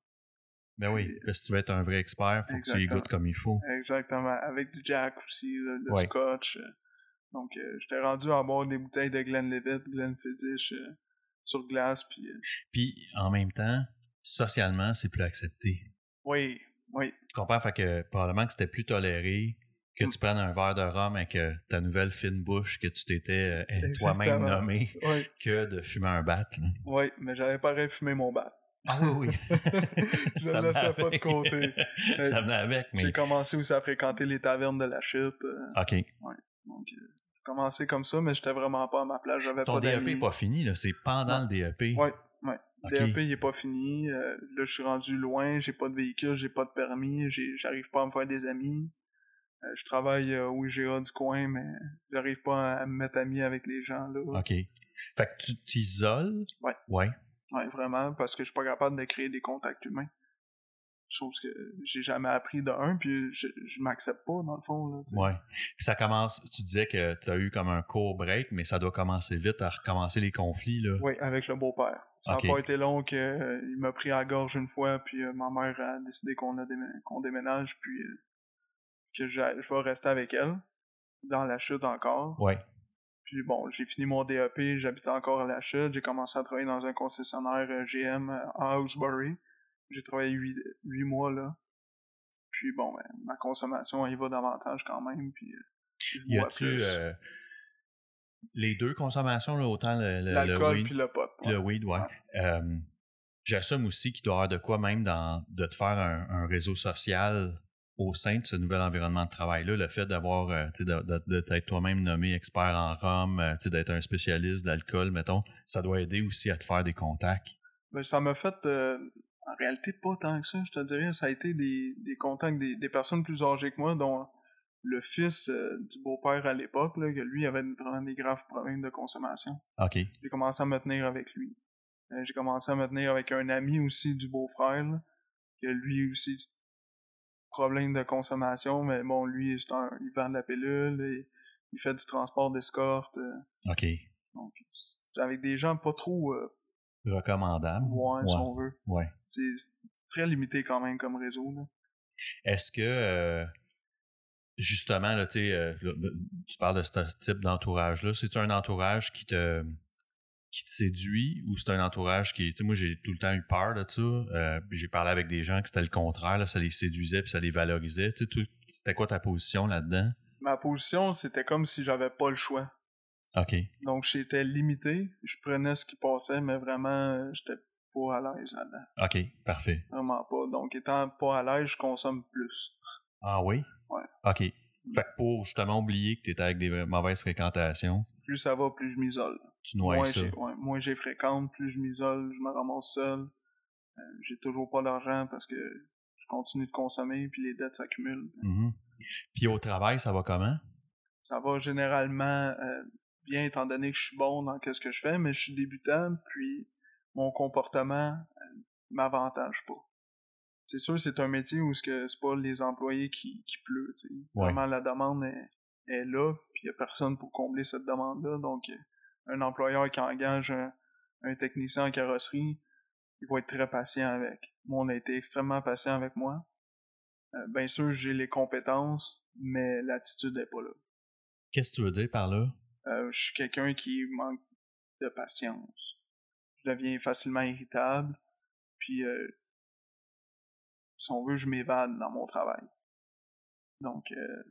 [0.82, 2.86] Ben oui, parce que si tu veux être un vrai expert, faut que tu y
[2.88, 3.60] goûtes comme il faut.
[3.80, 4.38] Exactement.
[4.42, 6.02] Avec du Jack aussi, le Ouais.
[6.06, 6.58] scotch.
[6.58, 6.68] euh.
[7.34, 10.98] Donc, euh, j'étais rendu à boire des bouteilles de Glenlivet, Glenfiddich euh,
[11.44, 12.40] sur glace, puis euh,
[12.74, 13.84] Puis, en même temps,
[14.22, 15.82] socialement, c'est plus accepté.
[16.26, 16.60] oui,
[16.94, 17.60] oui, Tu comprends?
[17.62, 19.56] Fait que probablement que c'était plus toléré
[19.98, 20.10] que Mm.
[20.10, 23.64] tu prennes un verre de rhum avec euh, ta nouvelle fine bouche que tu t'étais
[24.00, 26.48] toi-même nommé oui, que de fumer un bat.
[26.58, 26.68] là.
[26.86, 28.52] oui, mais j'avais pas fumé mon bat.
[28.88, 29.38] Ah oui, oui.
[29.50, 31.74] Je laissais venait pas de côté.
[32.24, 33.02] Ça venait avec, mais...
[33.02, 35.36] J'ai commencé aussi à fréquenter les tavernes de la chute.
[35.44, 35.94] euh, OK.
[36.66, 39.44] donc, euh, j'ai commencé comme ça, mais j'étais vraiment pas à ma place.
[39.44, 40.76] J'avais Ton pas DEP n'est pas fini, là.
[40.76, 41.98] C'est pendant le DEP.
[41.98, 42.14] Ouais,
[42.44, 42.60] ouais.
[42.84, 42.92] OK.
[42.92, 44.10] DEP, il est pas fini.
[44.10, 45.60] euh, là, je suis rendu loin.
[45.60, 47.30] J'ai pas de véhicule, j'ai pas de permis.
[47.58, 48.92] J'arrive pas à me faire des amis.
[49.64, 51.64] Euh, je travaille euh, au IGA du coin, mais
[52.12, 54.22] j'arrive pas à me mettre ami avec les gens, là.
[54.40, 54.48] OK.
[54.48, 56.46] Fait que tu t'isoles?
[56.62, 56.74] Ouais.
[56.88, 57.10] Ouais.
[57.52, 60.08] Ouais, vraiment, parce que je suis pas capable de créer des contacts humains.
[61.10, 61.50] Chose que
[61.84, 65.02] j'ai jamais appris de un, puis je, je m'accepte pas, dans le fond, là.
[65.12, 65.36] Ouais.
[65.76, 68.80] Puis ça commence, tu disais que tu as eu comme un court break, mais ça
[68.80, 70.98] doit commencer vite à recommencer les conflits, là.
[71.02, 72.02] Oui, avec le beau-père.
[72.22, 72.46] Ça Ok.
[72.46, 75.34] a pas été long que euh, m'a pris à la gorge une fois, puis euh,
[75.34, 76.54] ma mère a décidé qu'on
[77.22, 78.24] déménage, puis euh,
[79.18, 80.56] que j'a- je vais rester avec elle
[81.24, 82.40] dans la chute encore.
[82.40, 82.58] Ouais.
[83.32, 86.68] Puis bon, j'ai fini mon DEP, j'habitais encore à la chute, j'ai commencé à travailler
[86.68, 89.38] dans un concessionnaire euh, GM euh, à Hawkesbury.
[89.90, 91.56] J'ai travaillé huit, huit mois là.
[92.52, 95.60] Puis bon, ben, ma consommation elle y va davantage quand même, puis euh,
[96.00, 96.84] je Y bois plus.
[96.84, 97.14] euh,
[98.54, 101.30] les deux consommations, là, autant le, L'alcool puis le pot.
[101.46, 102.00] le weed, ouais.
[102.36, 102.78] Euh,
[103.46, 106.48] J'assume aussi qu'il doit y avoir de quoi même dans, de te faire un, un
[106.48, 107.58] réseau social
[108.08, 112.34] au sein de ce nouvel environnement de travail-là, le fait d'avoir, euh, t'être toi-même nommé
[112.34, 116.50] expert en rhum, euh, tu sais, d'être un spécialiste d'alcool, mettons, ça doit aider aussi
[116.50, 117.50] à te faire des contacts?
[117.92, 118.98] Ben, ça m'a fait, euh,
[119.48, 121.14] en réalité, pas tant que ça, je te dirais.
[121.14, 124.28] Ça a été des, des contacts des, des personnes plus âgées que moi, dont
[124.84, 129.60] le fils du beau-père à l'époque, que lui avait vraiment des graves problèmes de consommation.
[129.78, 129.94] OK.
[129.94, 131.56] J'ai commencé à me tenir avec lui.
[132.24, 134.84] J'ai commencé à me tenir avec un ami aussi du beau-frère,
[135.62, 136.38] que lui aussi,
[137.52, 141.30] problème de consommation, mais bon, lui, c'est un, il vend de la pilule, et
[141.74, 143.86] il fait du transport d'escorte, euh, OK.
[144.34, 144.54] donc,
[145.20, 146.50] avec des gens pas trop euh,
[147.06, 147.86] Recommandable.
[147.90, 148.80] ouais, si on veut.
[148.88, 149.08] ouais.
[149.26, 149.42] c'est
[150.10, 151.54] très limité quand même comme réseau.
[152.46, 153.46] Est-ce que euh,
[154.58, 156.10] justement, là, tu sais, là, là,
[156.48, 158.14] tu parles de ce type d'entourage-là.
[158.14, 159.64] C'est-tu un entourage qui te
[160.52, 163.34] qui te séduit ou c'est un entourage qui, tu sais, moi j'ai tout le temps
[163.34, 164.02] eu peur de ça.
[164.02, 167.22] Euh, puis j'ai parlé avec des gens que c'était le contraire, là, ça les séduisait
[167.22, 168.12] puis ça les valorisait.
[168.14, 170.12] Tu sais, c'était quoi ta position là-dedans?
[170.42, 172.72] Ma position, c'était comme si j'avais pas le choix.
[173.36, 173.56] OK.
[173.84, 175.10] Donc, j'étais limité.
[175.24, 177.60] Je prenais ce qui passait, mais vraiment, euh, j'étais
[177.94, 179.06] pas à l'aise là-dedans.
[179.06, 179.86] OK, parfait.
[179.90, 180.48] Vraiment pas.
[180.52, 182.76] Donc, étant pas à l'aise, je consomme plus.
[183.22, 183.64] Ah oui?
[183.90, 184.04] Ouais.
[184.26, 184.44] OK.
[184.96, 188.72] Fait que pour justement oublier que tu étais avec des mauvaises fréquentations, Plus ça va,
[188.72, 189.40] plus je m'isole.
[189.64, 190.20] tu noies Moins ça.
[190.20, 193.20] j'ai ouais, moins j'ai fréquente, plus je m'isole, je me ramasse seul.
[193.98, 198.32] Euh, j'ai toujours pas d'argent parce que je continue de consommer, puis les dettes s'accumulent.
[198.42, 198.74] Mhm.
[199.36, 200.56] Puis au travail, ça va comment?
[201.22, 202.84] Ça va généralement euh,
[203.26, 205.56] bien étant donné que je suis bon dans ce que je fais, mais je suis
[205.56, 206.68] débutant, puis
[207.14, 208.46] mon comportement euh,
[208.90, 209.76] m'avantage pas.
[210.72, 213.94] C'est sûr, c'est un métier où ce que c'est pas les employés qui, qui pleut.
[214.36, 214.46] Ouais.
[214.46, 215.50] Vraiment, la demande est,
[215.88, 218.38] est là, puis il y a personne pour combler cette demande-là.
[218.38, 218.64] Donc,
[219.28, 220.72] un employeur qui engage un,
[221.24, 222.62] un technicien en carrosserie,
[223.20, 224.40] il va être très patient avec.
[224.64, 226.48] Moi, on a été extrêmement patient avec moi.
[227.34, 230.72] Euh, bien sûr, j'ai les compétences, mais l'attitude n'est pas là.
[231.52, 232.48] Qu'est-ce que tu veux dire par là?
[232.88, 234.40] Euh, je suis quelqu'un qui manque
[235.02, 236.00] de patience.
[236.64, 238.18] Je deviens facilement irritable.
[238.80, 239.28] Puis, euh,
[241.02, 242.62] si on veut, je m'évade dans mon travail.
[243.80, 244.44] Donc, euh,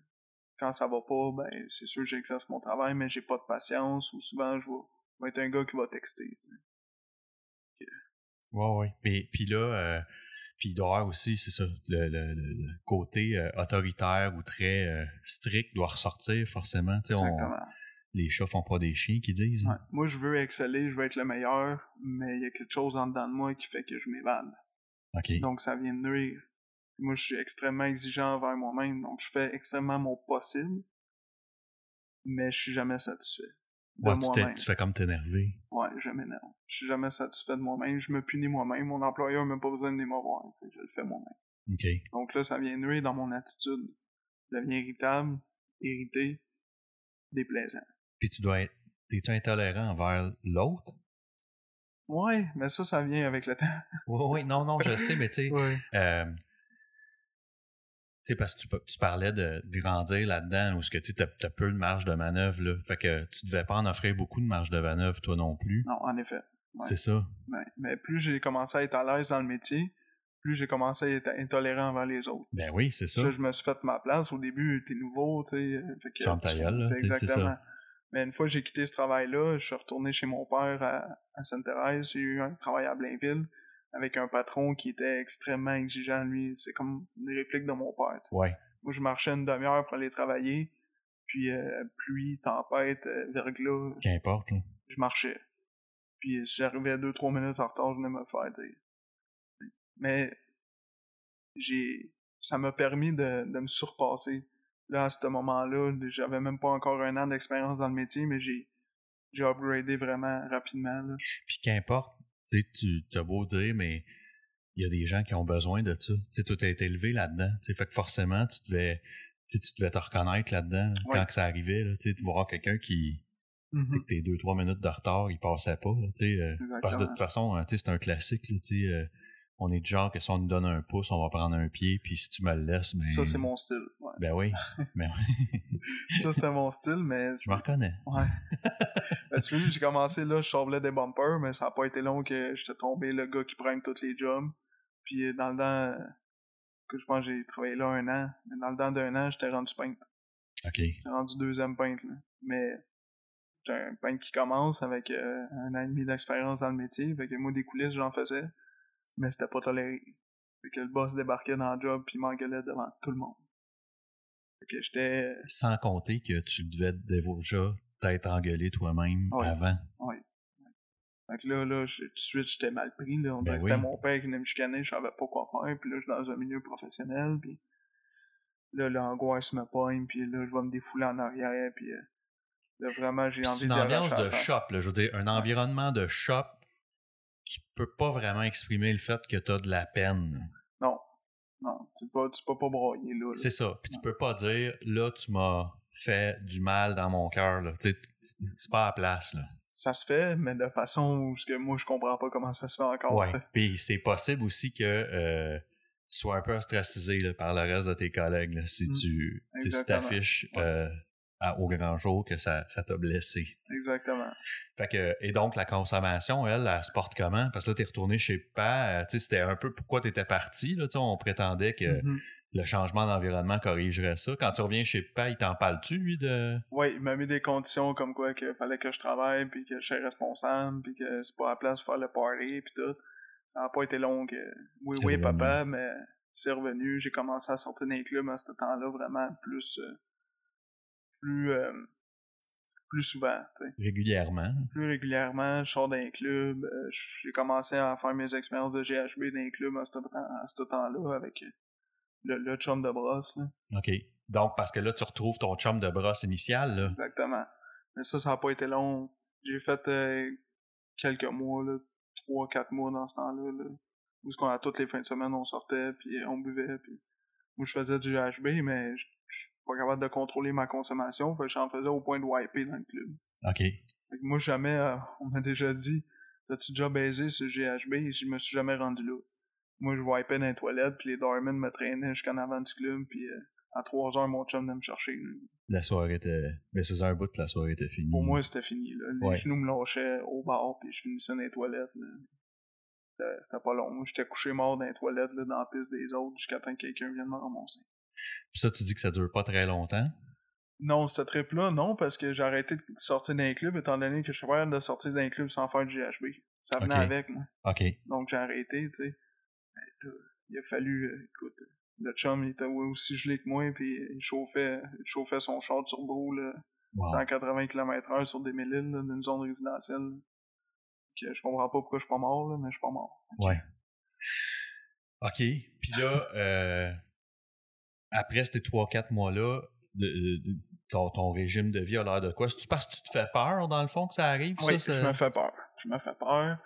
[0.58, 3.42] quand ça va pas, ben, c'est sûr que j'exerce mon travail, mais j'ai pas de
[3.46, 4.12] patience.
[4.12, 4.76] Ou souvent, je vais,
[5.18, 6.24] je vais être un gars qui va texter.
[6.28, 6.48] tu
[7.78, 7.86] sais.
[8.52, 8.94] Ouais, ouais.
[9.02, 10.00] Puis, puis là, euh,
[10.58, 14.34] puis il doit y avoir aussi, c'est ça, le, le- le- le côté euh, autoritaire
[14.36, 16.98] ou très euh, strict doit ressortir forcément.
[17.10, 17.56] On- Exactement.
[18.12, 19.64] les chats font pas des chiens, qui disent.
[19.66, 19.70] hein.
[19.70, 19.78] Ouais.
[19.92, 22.96] Moi, je veux exceller, je veux être le meilleur, mais il y a quelque chose
[22.96, 24.50] en dedans de moi qui fait que je m'évade.
[25.14, 25.40] OK.
[25.40, 26.40] Donc, ça vient de nuire.
[26.98, 30.82] Moi, je suis extrêmement exigeant envers moi-même, donc je fais extrêmement mon possible,
[32.24, 33.48] mais je suis jamais satisfait
[33.96, 34.54] de Ouais, moi-même.
[34.54, 35.54] tu fais comme t'énerver.
[35.70, 36.40] Ouais, je m'énerve.
[36.66, 38.86] Je suis jamais satisfait de moi-même, je me punis moi-même.
[38.86, 41.34] Mon employeur n'a même pas besoin de me voir, je le fais moi-même.
[41.72, 41.86] OK.
[42.12, 43.80] Donc là, ça vient nuire dans mon attitude.
[44.50, 45.38] Je deviens irritable,
[45.80, 46.40] irrité,
[47.32, 47.84] déplaisant.
[48.18, 48.74] Puis tu dois être.
[49.12, 50.92] Es-tu intolérant envers l'autre?
[52.10, 53.66] Ouais, mais ça, ça vient avec le temps.
[54.06, 55.52] Oui, oui, non, non, je sais, mais tu sais,
[55.94, 56.32] euh, tu
[58.24, 61.50] sais, parce que tu, tu parlais de, de grandir là-dedans, où ce que tu as,
[61.50, 62.74] peu de marge de manœuvre, là.
[62.86, 65.84] Fait que tu devais pas en offrir beaucoup de marge de manœuvre, toi non plus.
[65.86, 66.40] Non, en effet.
[66.74, 66.86] Ouais.
[66.86, 67.24] C'est ça.
[67.48, 67.64] Ouais.
[67.78, 69.92] Mais plus j'ai commencé à être à l'aise dans le métier,
[70.42, 72.46] plus j'ai commencé à être intolérant envers les autres.
[72.52, 73.22] Ben oui, c'est ça.
[73.22, 74.32] Là, je me suis fait ma place.
[74.32, 75.76] Au début, t'es nouveau, tu sais.
[75.76, 75.82] euh,
[76.18, 77.50] Ferme ta tu- gueule, là, tu exactement.
[77.50, 77.62] ça.
[78.12, 81.06] Mais une fois que j'ai quitté ce travail-là, je suis retourné chez mon père à,
[81.34, 82.10] à Sainte-Thérèse.
[82.12, 83.46] J'ai eu un travail à Blainville
[83.92, 86.54] avec un patron qui était extrêmement exigeant, lui.
[86.58, 88.20] C'est comme une réplique de mon père.
[88.32, 88.56] Ouais.
[88.82, 90.72] Moi, je marchais une demi-heure pour aller travailler.
[91.26, 94.56] Puis euh, pluie, tempête, euh, verglas, Qu'importe, là.
[94.88, 95.40] je marchais.
[96.18, 98.74] Puis si j'arrivais deux, trois minutes en retard, je venais me faire dire.
[99.96, 100.36] Mais
[101.54, 104.44] j'ai ça m'a permis de, de me surpasser.
[104.90, 108.40] Là, à ce moment-là, j'avais même pas encore un an d'expérience dans le métier, mais
[108.40, 108.68] j'ai
[109.32, 111.02] j'ai upgradé vraiment rapidement.
[111.02, 111.14] Là.
[111.46, 112.12] Puis qu'importe,
[112.48, 114.04] tu t'as beau dire, mais
[114.76, 116.14] il y a des gens qui ont besoin de ça.
[116.32, 117.50] Tu sais, été élevé là-dedans.
[117.62, 119.00] Tu sais, fait que forcément, tu devais,
[119.48, 121.18] tu sais, tu devais te reconnaître là-dedans Ouais.
[121.18, 121.84] quand que ça arrivait.
[121.84, 123.22] Là, tu voir quelqu'un qui,
[123.72, 125.90] tu sais, que tes deux, trois minutes de retard, il passait pas.
[126.00, 128.48] là, tu sais, euh, parce que de toute façon, hein, tu sais, c'est un classique.
[128.48, 129.06] Là, euh,
[129.60, 131.68] on est du genre que si on nous donne un pouce, on va prendre un
[131.68, 133.84] pied, puis si tu me le laisses, ben, Ça, c'est mon style.
[134.00, 134.12] Ouais.
[134.18, 134.52] Ben oui,
[134.94, 135.60] ben oui,
[136.22, 137.36] Ça, c'était mon style, mais...
[137.36, 137.94] je me reconnais.
[138.06, 138.24] Ouais.
[139.30, 142.00] Ben, tu vois, j'ai commencé là, je sauvelais des bumpers, mais ça a pas été
[142.00, 144.50] long que j'étais tombé le gars qui prenne tous les jobs.
[145.04, 146.04] Puis euh, dans le temps,
[146.88, 149.30] que je pense que j'ai travaillé là un an, mais dans le temps d'un an,
[149.30, 150.00] j'étais rendu peintre.
[150.64, 150.76] OK.
[150.76, 152.14] J'étais rendu deuxième peintre, là.
[152.42, 152.70] Mais
[153.66, 157.14] j'ai un peintre qui commence avec euh, un an et demi d'expérience dans le métier.
[157.14, 158.44] Fait que moi, des coulisses, j'en faisais.
[159.20, 160.00] Mais c'était pas toléré.
[160.62, 163.34] Fait que le boss débarquait dans le job puis il m'engueulait devant tout le monde.
[164.58, 165.36] Fait que j'étais...
[165.46, 169.46] Sans compter que tu devais déjà t'être engueulé toi-même Ouais.
[169.46, 169.76] avant.
[171.30, 173.36] Fait que là, là, tout de suite, j'étais mal pris, là.
[173.36, 173.80] On Ben dirait que c'était oui.
[173.82, 176.08] mon père qui venait me chicaner, je savais pas quoi faire, puis là, je suis
[176.10, 177.60] dans un milieu professionnel, puis
[178.72, 182.00] là, l'angoisse me pogne, puis là, je vais me défouler en arrière, puis euh,
[182.80, 184.80] là, vraiment, j'ai envie C'est une ambiance de shop, là.
[184.80, 186.46] Je veux dire, un environnement de shop,
[187.50, 190.48] tu peux pas vraiment exprimer le fait que tu as de la peine.
[190.80, 190.96] Non,
[191.60, 193.26] non, tu peux pas, tu peux pas broyer, là.
[193.28, 193.34] là.
[193.34, 193.78] C'est ça.
[193.82, 197.72] Puis tu peux pas dire, là, tu m'as fait du mal dans mon cœur, là.
[197.80, 199.42] Tu sais, t- c'est pas à la place, là.
[199.72, 202.68] Ça se fait, mais de façon où ce que moi, je comprends pas comment ça
[202.68, 203.14] se fait encore.
[203.14, 203.32] Ouais.
[203.52, 205.58] Puis c'est possible aussi que euh,
[206.08, 208.94] tu sois un peu ostracisé là, par le reste de tes collègues là, si Mm.
[209.00, 210.62] tu si t'affiches Ouais.
[210.62, 210.88] euh,
[211.40, 213.46] à- au grand jour que ça ça t'a blessé.
[213.72, 214.30] Exactement.
[214.76, 217.48] Fait que, et donc, la consommation, elle, elle se porte comment?
[217.52, 220.74] Parce que là, t'es retourné chez Pa, tu sais, c'était un peu pourquoi t'étais parti,
[220.74, 222.18] là, tu sais, on prétendait que Mhm.
[222.52, 224.32] le changement d'environnement corrigerait ça.
[224.38, 226.58] Quand tu reviens chez Pa, il t'en parle-tu, lui, de...
[226.70, 229.80] Ouais, il m'a mis des conditions comme quoi qu'il fallait que je travaille, puis que
[229.80, 232.72] je sois responsable, puis que c'est pas à la place de faire le party, puis
[232.74, 232.94] tout.
[233.52, 234.36] Ça n'a pas été long que...
[234.84, 235.22] Oui, oui, revenu.
[235.38, 235.88] papa, mais
[236.32, 237.00] c'est revenu.
[237.00, 239.78] J'ai commencé à sortir d'un club à ce temps-là, vraiment plus...
[239.82, 239.92] euh,
[241.20, 241.50] plus...
[241.52, 241.72] euh,
[242.88, 243.74] plus souvent, tu sais.
[243.78, 244.52] régulièrement?
[244.72, 246.64] Plus régulièrement, je sors d'un club.
[246.64, 246.88] euh,
[247.22, 251.14] J'ai commencé à faire mes expériences de GHB d'un club à ce, à ce temps-là
[251.14, 251.40] avec
[252.24, 253.44] le, le chum de brosse, là.
[253.78, 253.90] OK.
[254.28, 256.88] Donc, parce que là, tu retrouves ton chum de brosse initial, là.
[256.90, 257.44] Exactement.
[257.94, 259.08] Mais ça, ça n'a pas été long.
[259.44, 260.28] J'ai fait euh,
[260.96, 261.78] quelques mois, là,
[262.16, 263.70] trois, quatre mois dans ce temps-là, là,
[264.24, 266.78] où ce qu'on a toutes les fins de semaine, on sortait, puis euh, on buvait,
[266.78, 267.00] puis
[267.56, 268.94] moi, je faisais du HB, mais
[269.70, 272.84] pas capable de contrôler ma consommation, fait j'en faisais au point de wiper dans le
[272.84, 273.08] club.
[273.48, 273.58] OK.
[273.58, 276.04] Fait que moi, jamais, euh, on m'a déjà dit,
[276.48, 278.10] t'as-tu déjà baisé ce GHB?
[278.12, 279.16] Je me suis jamais rendu là.
[279.80, 283.02] Moi, je wipais dans les toilettes, puis les doormen me traînaient jusqu'en avant du club,
[283.08, 283.40] puis euh,
[283.72, 285.12] à 3 heures, mon chum venait me chercher.
[285.14, 285.30] là.
[285.68, 286.42] La soirée était...
[286.72, 288.10] Mais c'est un bout que la soirée était finie.
[288.10, 288.92] Pour moi, c'était fini.
[288.94, 289.06] Là.
[289.20, 289.36] Les Ouais.
[289.36, 291.90] genoux me lâchaient au bar, puis je finissais dans les toilettes.
[291.94, 292.06] là.
[293.42, 294.02] C'était- pas long.
[294.04, 296.80] J'étais couché mort dans les toilettes, là, dans la piste des autres, jusqu'à temps que
[296.80, 297.80] quelqu'un vienne me ramasser.
[298.52, 300.08] Puis ça, tu dis que ça dure pas très longtemps?
[300.80, 304.32] Non, ce trip-là, non, parce que j'ai arrêté de sortir d'un club, étant donné que
[304.32, 306.26] je suis pas capable de sortir d'un club sans faire du GHB.
[306.62, 307.44] Ça venait avec, moi.
[307.64, 307.82] OK.
[308.06, 309.16] Donc, j'ai arrêté, tu sais.
[309.76, 310.10] Ben, là,
[310.48, 311.56] il a fallu, euh, écoute,
[311.98, 315.82] le chum, il était aussi gelé que moi, puis il chauffait, il chauffait son char
[315.82, 316.54] de turbo, là,
[316.94, 317.08] Wow.
[317.08, 320.20] 180 km/h sur des mille dans une zone résidentielle.
[321.20, 323.24] Que je comprends pas pourquoi je suis pas mort, là, mais je suis pas mort.
[323.38, 323.60] Ouais.
[325.22, 325.36] OK.
[325.36, 326.92] Puis là, euh,
[328.10, 329.60] après ces 3-4 mois-là,
[330.88, 332.48] ton, ton régime de vie a l'air de quoi?
[332.48, 334.56] C'est-tu parce que tu te fais peur, dans le fond, que ça arrive?
[334.62, 335.52] Oui, ça, je me fais peur.
[335.82, 336.58] Je me fais peur.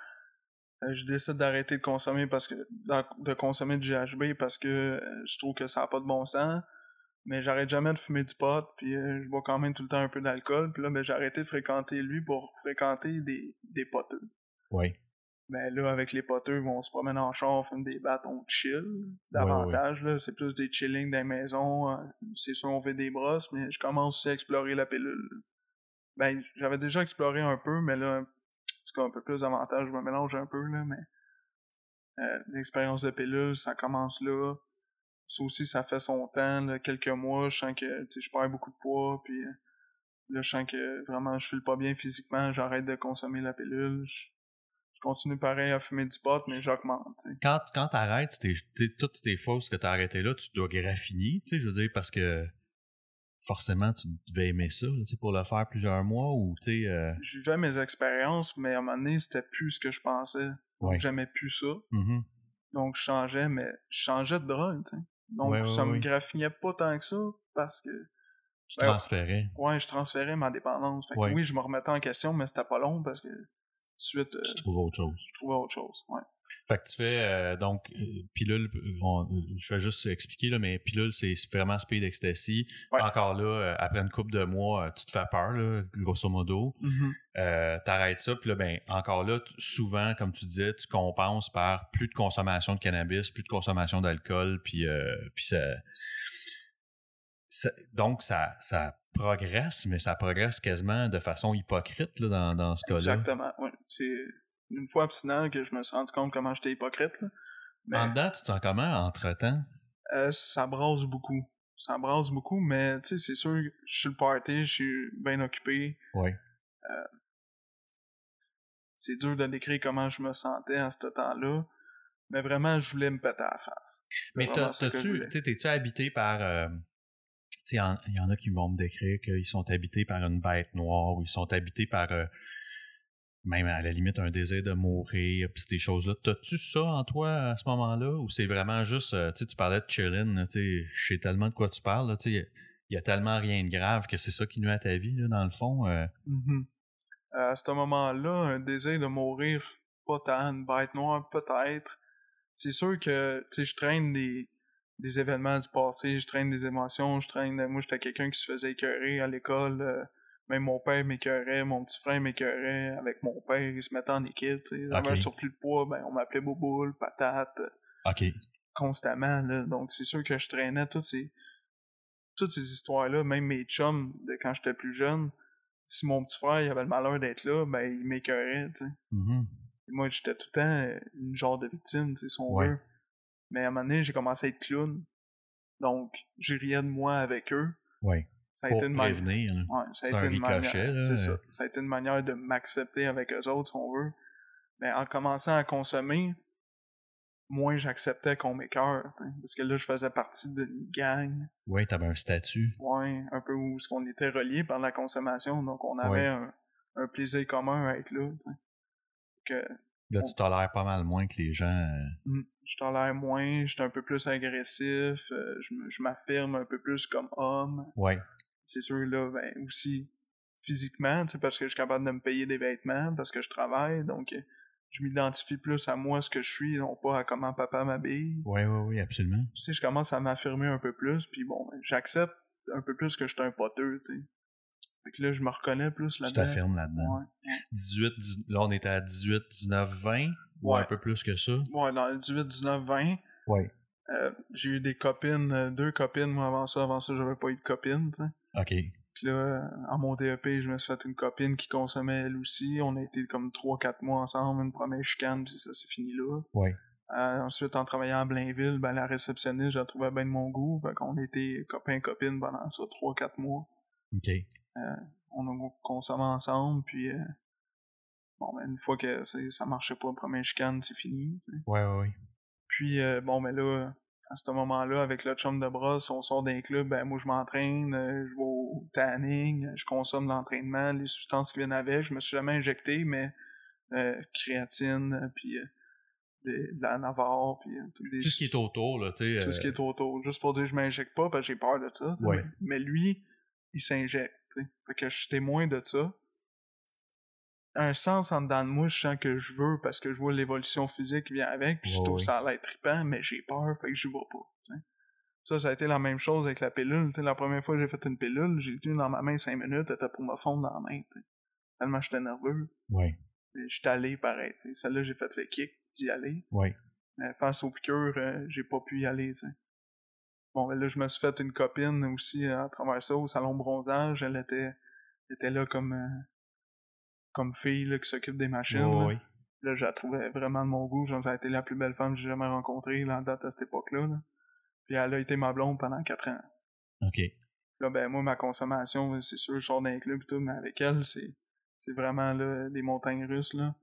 [0.82, 5.22] Euh, je décide d'arrêter de consommer parce que de consommer du GHB parce que euh,
[5.26, 6.62] je trouve que ça a pas de bon sens.
[7.26, 9.88] Mais j'arrête jamais de fumer du pot, puis euh, je bois quand même tout le
[9.88, 10.74] temps un peu d'alcool.
[10.74, 14.20] Puis là, ben, j'ai arrêté de fréquenter lui pour fréquenter des, des poteux.
[14.70, 14.94] Oui.
[15.48, 18.44] Mais là, avec les poteux, on se promène en char, on fume des battes, on
[18.48, 18.84] chill.
[19.30, 20.18] Davantage, là.
[20.18, 21.90] C'est plus des chilling dans les maisons.
[21.90, 21.96] euh,
[22.34, 25.42] C'est sûr, on fait des brosses, mais je commence aussi à explorer la pilule.
[26.16, 28.24] Ben, j'avais déjà exploré un peu, mais là,
[28.84, 33.10] c'est un peu plus d'avantage, je me mélange un peu, là, mais euh, l'expérience de
[33.10, 34.54] pilule, ça commence là.
[35.26, 38.30] Ça aussi, ça fait son temps, là, quelques mois, je sens que, tu sais, je
[38.30, 39.50] perds beaucoup de poids, puis euh,
[40.28, 44.04] là, je sens que vraiment, je file pas bien physiquement, j'arrête de consommer la pilule,
[44.06, 44.28] je
[45.04, 47.38] continue pareil à fumer du pot, mais j'augmente, tu.
[47.42, 51.40] Quand, quand t'arrêtes, t'es- t'es- toutes tes fausses que t'as arrêtées là, tu dois graffiner,
[51.44, 52.46] tu sais, je veux dire, parce que
[53.40, 56.88] forcément, tu devais aimer ça, tu sais, pour le faire plusieurs mois, ou, tu sais...
[56.88, 60.00] euh, Je vivais mes expériences, mais à un moment donné, c'était plus ce que je
[60.00, 60.50] pensais.
[60.80, 60.98] Ouais.
[60.98, 61.66] J'aimais plus ça.
[61.90, 62.24] mhm.
[62.72, 65.02] Donc, je changeais, mais je changeais de drogue, tu sais.
[65.28, 67.16] Donc, Ouais, ouais, ça me graffinait pas tant que ça,
[67.54, 67.90] parce que,
[68.68, 69.50] Tu Ben, transférais.
[69.56, 71.06] ouais, je transférais ma dépendance.
[71.08, 71.32] Fait que Ouais.
[71.34, 73.28] oui, je me remettais en question, mais c'était pas long, parce que,
[74.04, 75.14] suite, euh, Tu trouves autre chose.
[75.28, 76.20] je trouvais autre chose, ouais.
[76.66, 78.70] Fait que tu fais euh, donc euh, pilule,
[79.02, 82.66] on- je vais juste expliquer là, mais pilule c'est vraiment speed ecstasy.
[82.90, 83.02] Ouais.
[83.02, 86.28] Encore là, euh, après une couple de mois, euh, tu te fais peur là, grosso
[86.30, 86.74] modo.
[87.36, 91.90] Euh, T'arrêtes ça, puis là ben encore là, souvent comme tu disais, tu compenses par
[91.90, 94.86] plus de consommation de cannabis, plus de consommation d'alcool, puis
[95.34, 95.58] puis ça,
[97.54, 102.76] ça- donc ça ça progresse, mais ça progresse quasiment de façon hypocrite là, dans, dans
[102.76, 102.98] ce cas-là.
[102.98, 103.52] Exactement.
[103.86, 104.12] C'est
[104.70, 107.28] une fois abstinent que je me suis rendu compte comment j'étais hypocrite, là.
[107.86, 109.62] Mais, En dedans, tu te sens comment entre-temps?
[110.14, 111.48] Euh, ça brasse beaucoup.
[111.76, 113.54] Ça brasse beaucoup, mais tu sais, c'est sûr,
[113.86, 115.96] je suis le party, je suis bien occupé.
[116.14, 116.30] Oui.
[118.96, 121.64] C'est dur de décrire comment je me sentais à ce temps-là.
[122.30, 124.04] Mais vraiment, je voulais me péter à la face.
[124.36, 126.40] Mais t'as-tu, t'es-tu habité par.
[126.40, 126.68] euh,
[127.72, 131.16] il y en- a qui vont me décrire qu'ils sont habités par une bête noire
[131.16, 132.10] ou ils sont habités par.
[132.12, 132.26] euh,
[133.46, 136.14] même à la limite un désir de mourir, puis ces choses-là.
[136.24, 138.12] T'as-tu ça en toi à ce moment-là?
[138.18, 139.12] Ou c'est vraiment juste.
[139.12, 142.16] euh, tu parlais de chillin', je sais tellement de quoi tu parles.
[142.24, 142.46] Il
[142.90, 145.28] y a tellement rien de grave que c'est ça qui nuit à ta vie, là,
[145.28, 145.86] dans le fond.
[145.86, 146.64] euh, Mhm.
[147.34, 149.62] Euh, à ce moment-là, un désir de mourir,
[150.06, 151.98] pas tant, une bête noire, peut-être.
[152.54, 154.48] C'est sûr que, tu sais, je traîne des,
[155.04, 157.66] des événements du passé, je traîne des émotions, je traîne...
[157.66, 159.80] Moi, j'étais quelqu'un qui se faisait écœurer à l'école.
[159.82, 160.02] euh,
[160.48, 162.96] même mon père m'écœurait, mon petit frère m'écœurait.
[162.98, 164.62] Avec mon père, il se mettait en équipe.
[164.72, 167.60] J'avais un surplus de poids, ben, on m'appelait Bouboule, Patate.
[168.06, 168.24] OK.
[168.74, 169.64] constamment, là.
[169.66, 171.30] Donc, c'est sûr que je traînais toutes ces,
[172.36, 175.30] toutes ces histoires-là, même mes chums de quand j'étais plus jeune.
[175.86, 178.90] Si mon petit frère il avait le malheur d'être là, ben, il m'écœurait, tu sais.
[179.12, 179.46] Mhm.
[179.88, 182.68] Moi, j'étais tout le temps euh, une genre de victime, tu sais, si on Ouais.
[182.70, 182.76] veut.
[183.54, 185.00] Mais à un moment donné, j'ai commencé à être clown.
[185.80, 187.72] Donc, j'ai riais de moi avec eux.
[188.02, 188.28] Ouais.
[188.52, 189.54] Ça a Pour été une manière.
[189.68, 190.98] Ouais, ça a C'est été un une manière.
[190.98, 191.36] C'est ça.
[191.48, 194.12] Ça a été une manière de m'accepter avec eux autres, si on veut.
[194.80, 196.34] Mais en commençant à consommer,
[197.48, 199.12] moins j'acceptais qu'on m'écœure.
[199.40, 201.46] Parce que là, je faisais partie d'une gang.
[201.68, 202.72] Ouais, t'avais un statut.
[202.80, 205.62] Ouais, un peu où ce qu'on était reliés par la consommation.
[205.62, 206.26] Donc, on avait Ouais.
[206.26, 206.52] un,
[206.96, 208.30] un plaisir commun à être là.
[209.44, 209.62] Que
[210.10, 211.66] Là, On- tu tolères pas mal moins que les gens.
[211.66, 216.54] euh, mm, je tolère moins, j'étais un peu plus agressif, euh, je me- je m'affirme
[216.56, 217.86] un peu plus comme homme.
[217.96, 218.18] Ouais.
[218.64, 220.08] c'est sûr, là, ben, aussi
[220.62, 223.48] physiquement, tu parce que je suis capable de me payer des vêtements, parce que je
[223.50, 224.40] travaille, donc euh,
[224.90, 228.40] je m'identifie plus à moi, ce que je suis, non pas à comment papa m'habille.
[228.46, 229.44] Ouais, ouais, ouais, absolument.
[229.54, 232.32] Tu sais, je commence à m'affirmer un peu plus, puis bon, ben, j'accepte
[232.74, 234.22] un peu plus que je suis un poteux, tu sais.
[235.04, 236.46] Fait que là, je me reconnais plus Tu là-dedans.
[236.46, 237.18] t'affirmes là-dedans.
[237.18, 237.24] Ouais.
[237.72, 240.30] 18, 10 là, on était à 18, 19, 20.
[240.62, 240.80] Ou Ouais.
[240.80, 241.52] un peu plus que ça.
[241.72, 243.70] Ouais, dans le 18, 19, 20, Ouais.
[244.10, 246.82] euh, j'ai eu des copines, euh, deux copines, moi, avant ça.
[246.82, 248.10] Avant ça, j'avais pas eu de copine.
[248.56, 248.74] OK.
[249.14, 252.80] Puis là, en mon DEP, je me suis fait une copine qui consommait elle aussi.
[252.82, 256.40] On a été comme 3-4 mois ensemble, une première chicane, puis ça s'est fini là.
[256.54, 256.74] Ouais.
[257.16, 260.50] Euh, ensuite, en travaillant à Blainville, ben, la réceptionniste, je la trouvais bien de mon
[260.50, 260.80] goût.
[260.84, 263.68] Fait qu'on était copains-copines pendant ça 3-4 mois.
[264.16, 264.28] OK.
[265.36, 267.18] On a consommé ensemble, puis euh,
[268.52, 271.38] bon, ben, une fois que ça marchait pas, la première chicane, c'est fini.
[271.44, 271.58] tu sais.
[271.66, 272.14] Ouais, ouais, ouais.
[272.68, 273.92] Puis, euh, bon, ben là,
[274.30, 277.26] à ce moment-là, avec le chum de brosse, on sort d'un club, ben moi, je
[277.28, 282.02] m'entraîne, euh, je vais au tanning, je consomme l'entraînement, les substances qui viennent avec.
[282.04, 283.32] Je me suis jamais injecté, mais
[283.92, 285.64] euh, créatine, puis euh,
[286.46, 289.38] de, de la Navarre, puis euh, toutes des- Tout ce qui est autour, là, tu
[289.38, 289.44] sais.
[289.44, 290.22] tout ce qui est autour.
[290.22, 292.16] Juste pour dire, je m'injecte pas, parce que j'ai peur de ça.
[292.20, 292.36] Ouais.
[292.36, 293.24] Mais, mais lui,
[293.74, 294.34] il s'injecte.
[294.52, 294.68] tu sais.
[294.86, 296.12] Fait que je suis témoin de ça.
[297.76, 300.32] Un sens en dedans de moi, je sens que je veux parce que je vois
[300.32, 302.24] l'évolution physique qui vient avec, puis je trouve ouais.
[302.24, 304.50] ça l'air trippant, mais j'ai peur, fait que je vois pas.
[305.42, 307.08] Ça, ça a été la même chose avec la pilule.
[307.12, 307.22] tu sais.
[307.22, 309.90] La première fois que j'ai fait une pilule, j'ai tenu dans ma main cinq minutes,
[309.90, 311.02] elle était pour me fondre dans la main.
[311.02, 311.26] tu sais.
[311.78, 312.68] Tellement j'étais nerveux.
[312.88, 313.18] Mais
[313.68, 314.54] J'étais allé pareil.
[314.72, 316.46] Celle-là, j'ai fait le kick d'y aller.
[316.50, 316.74] Ouais.
[317.18, 319.34] Mais face aux piqûres, euh, j'ai pas pu y aller.
[320.54, 323.26] Bon, ben là, je me suis fait une copine aussi euh, à travers ça, au
[323.26, 324.22] salon bronzage.
[324.22, 324.74] Elle était,
[325.28, 326.22] elle était là comme, euh,
[327.34, 328.84] comme fille là, qui s'occupe des machines.
[328.84, 329.06] Ouais, là.
[329.06, 329.18] ouais.
[329.62, 331.06] Là, je la trouvais vraiment de mon goût.
[331.06, 333.50] Genre, ça a été la plus belle femme que j'ai jamais rencontrée, là, date à
[333.50, 334.06] cette époque-là.
[334.06, 334.22] là.
[334.86, 336.40] Puis elle a été ma blonde pendant quatre ans.
[337.02, 337.20] OK.
[337.80, 340.80] Là, ben, moi, ma consommation, c'est sûr, je sors d'un club et tout, mais avec
[340.80, 341.34] elle, c'est,
[341.82, 343.74] c'est vraiment, là, des montagnes russes, là.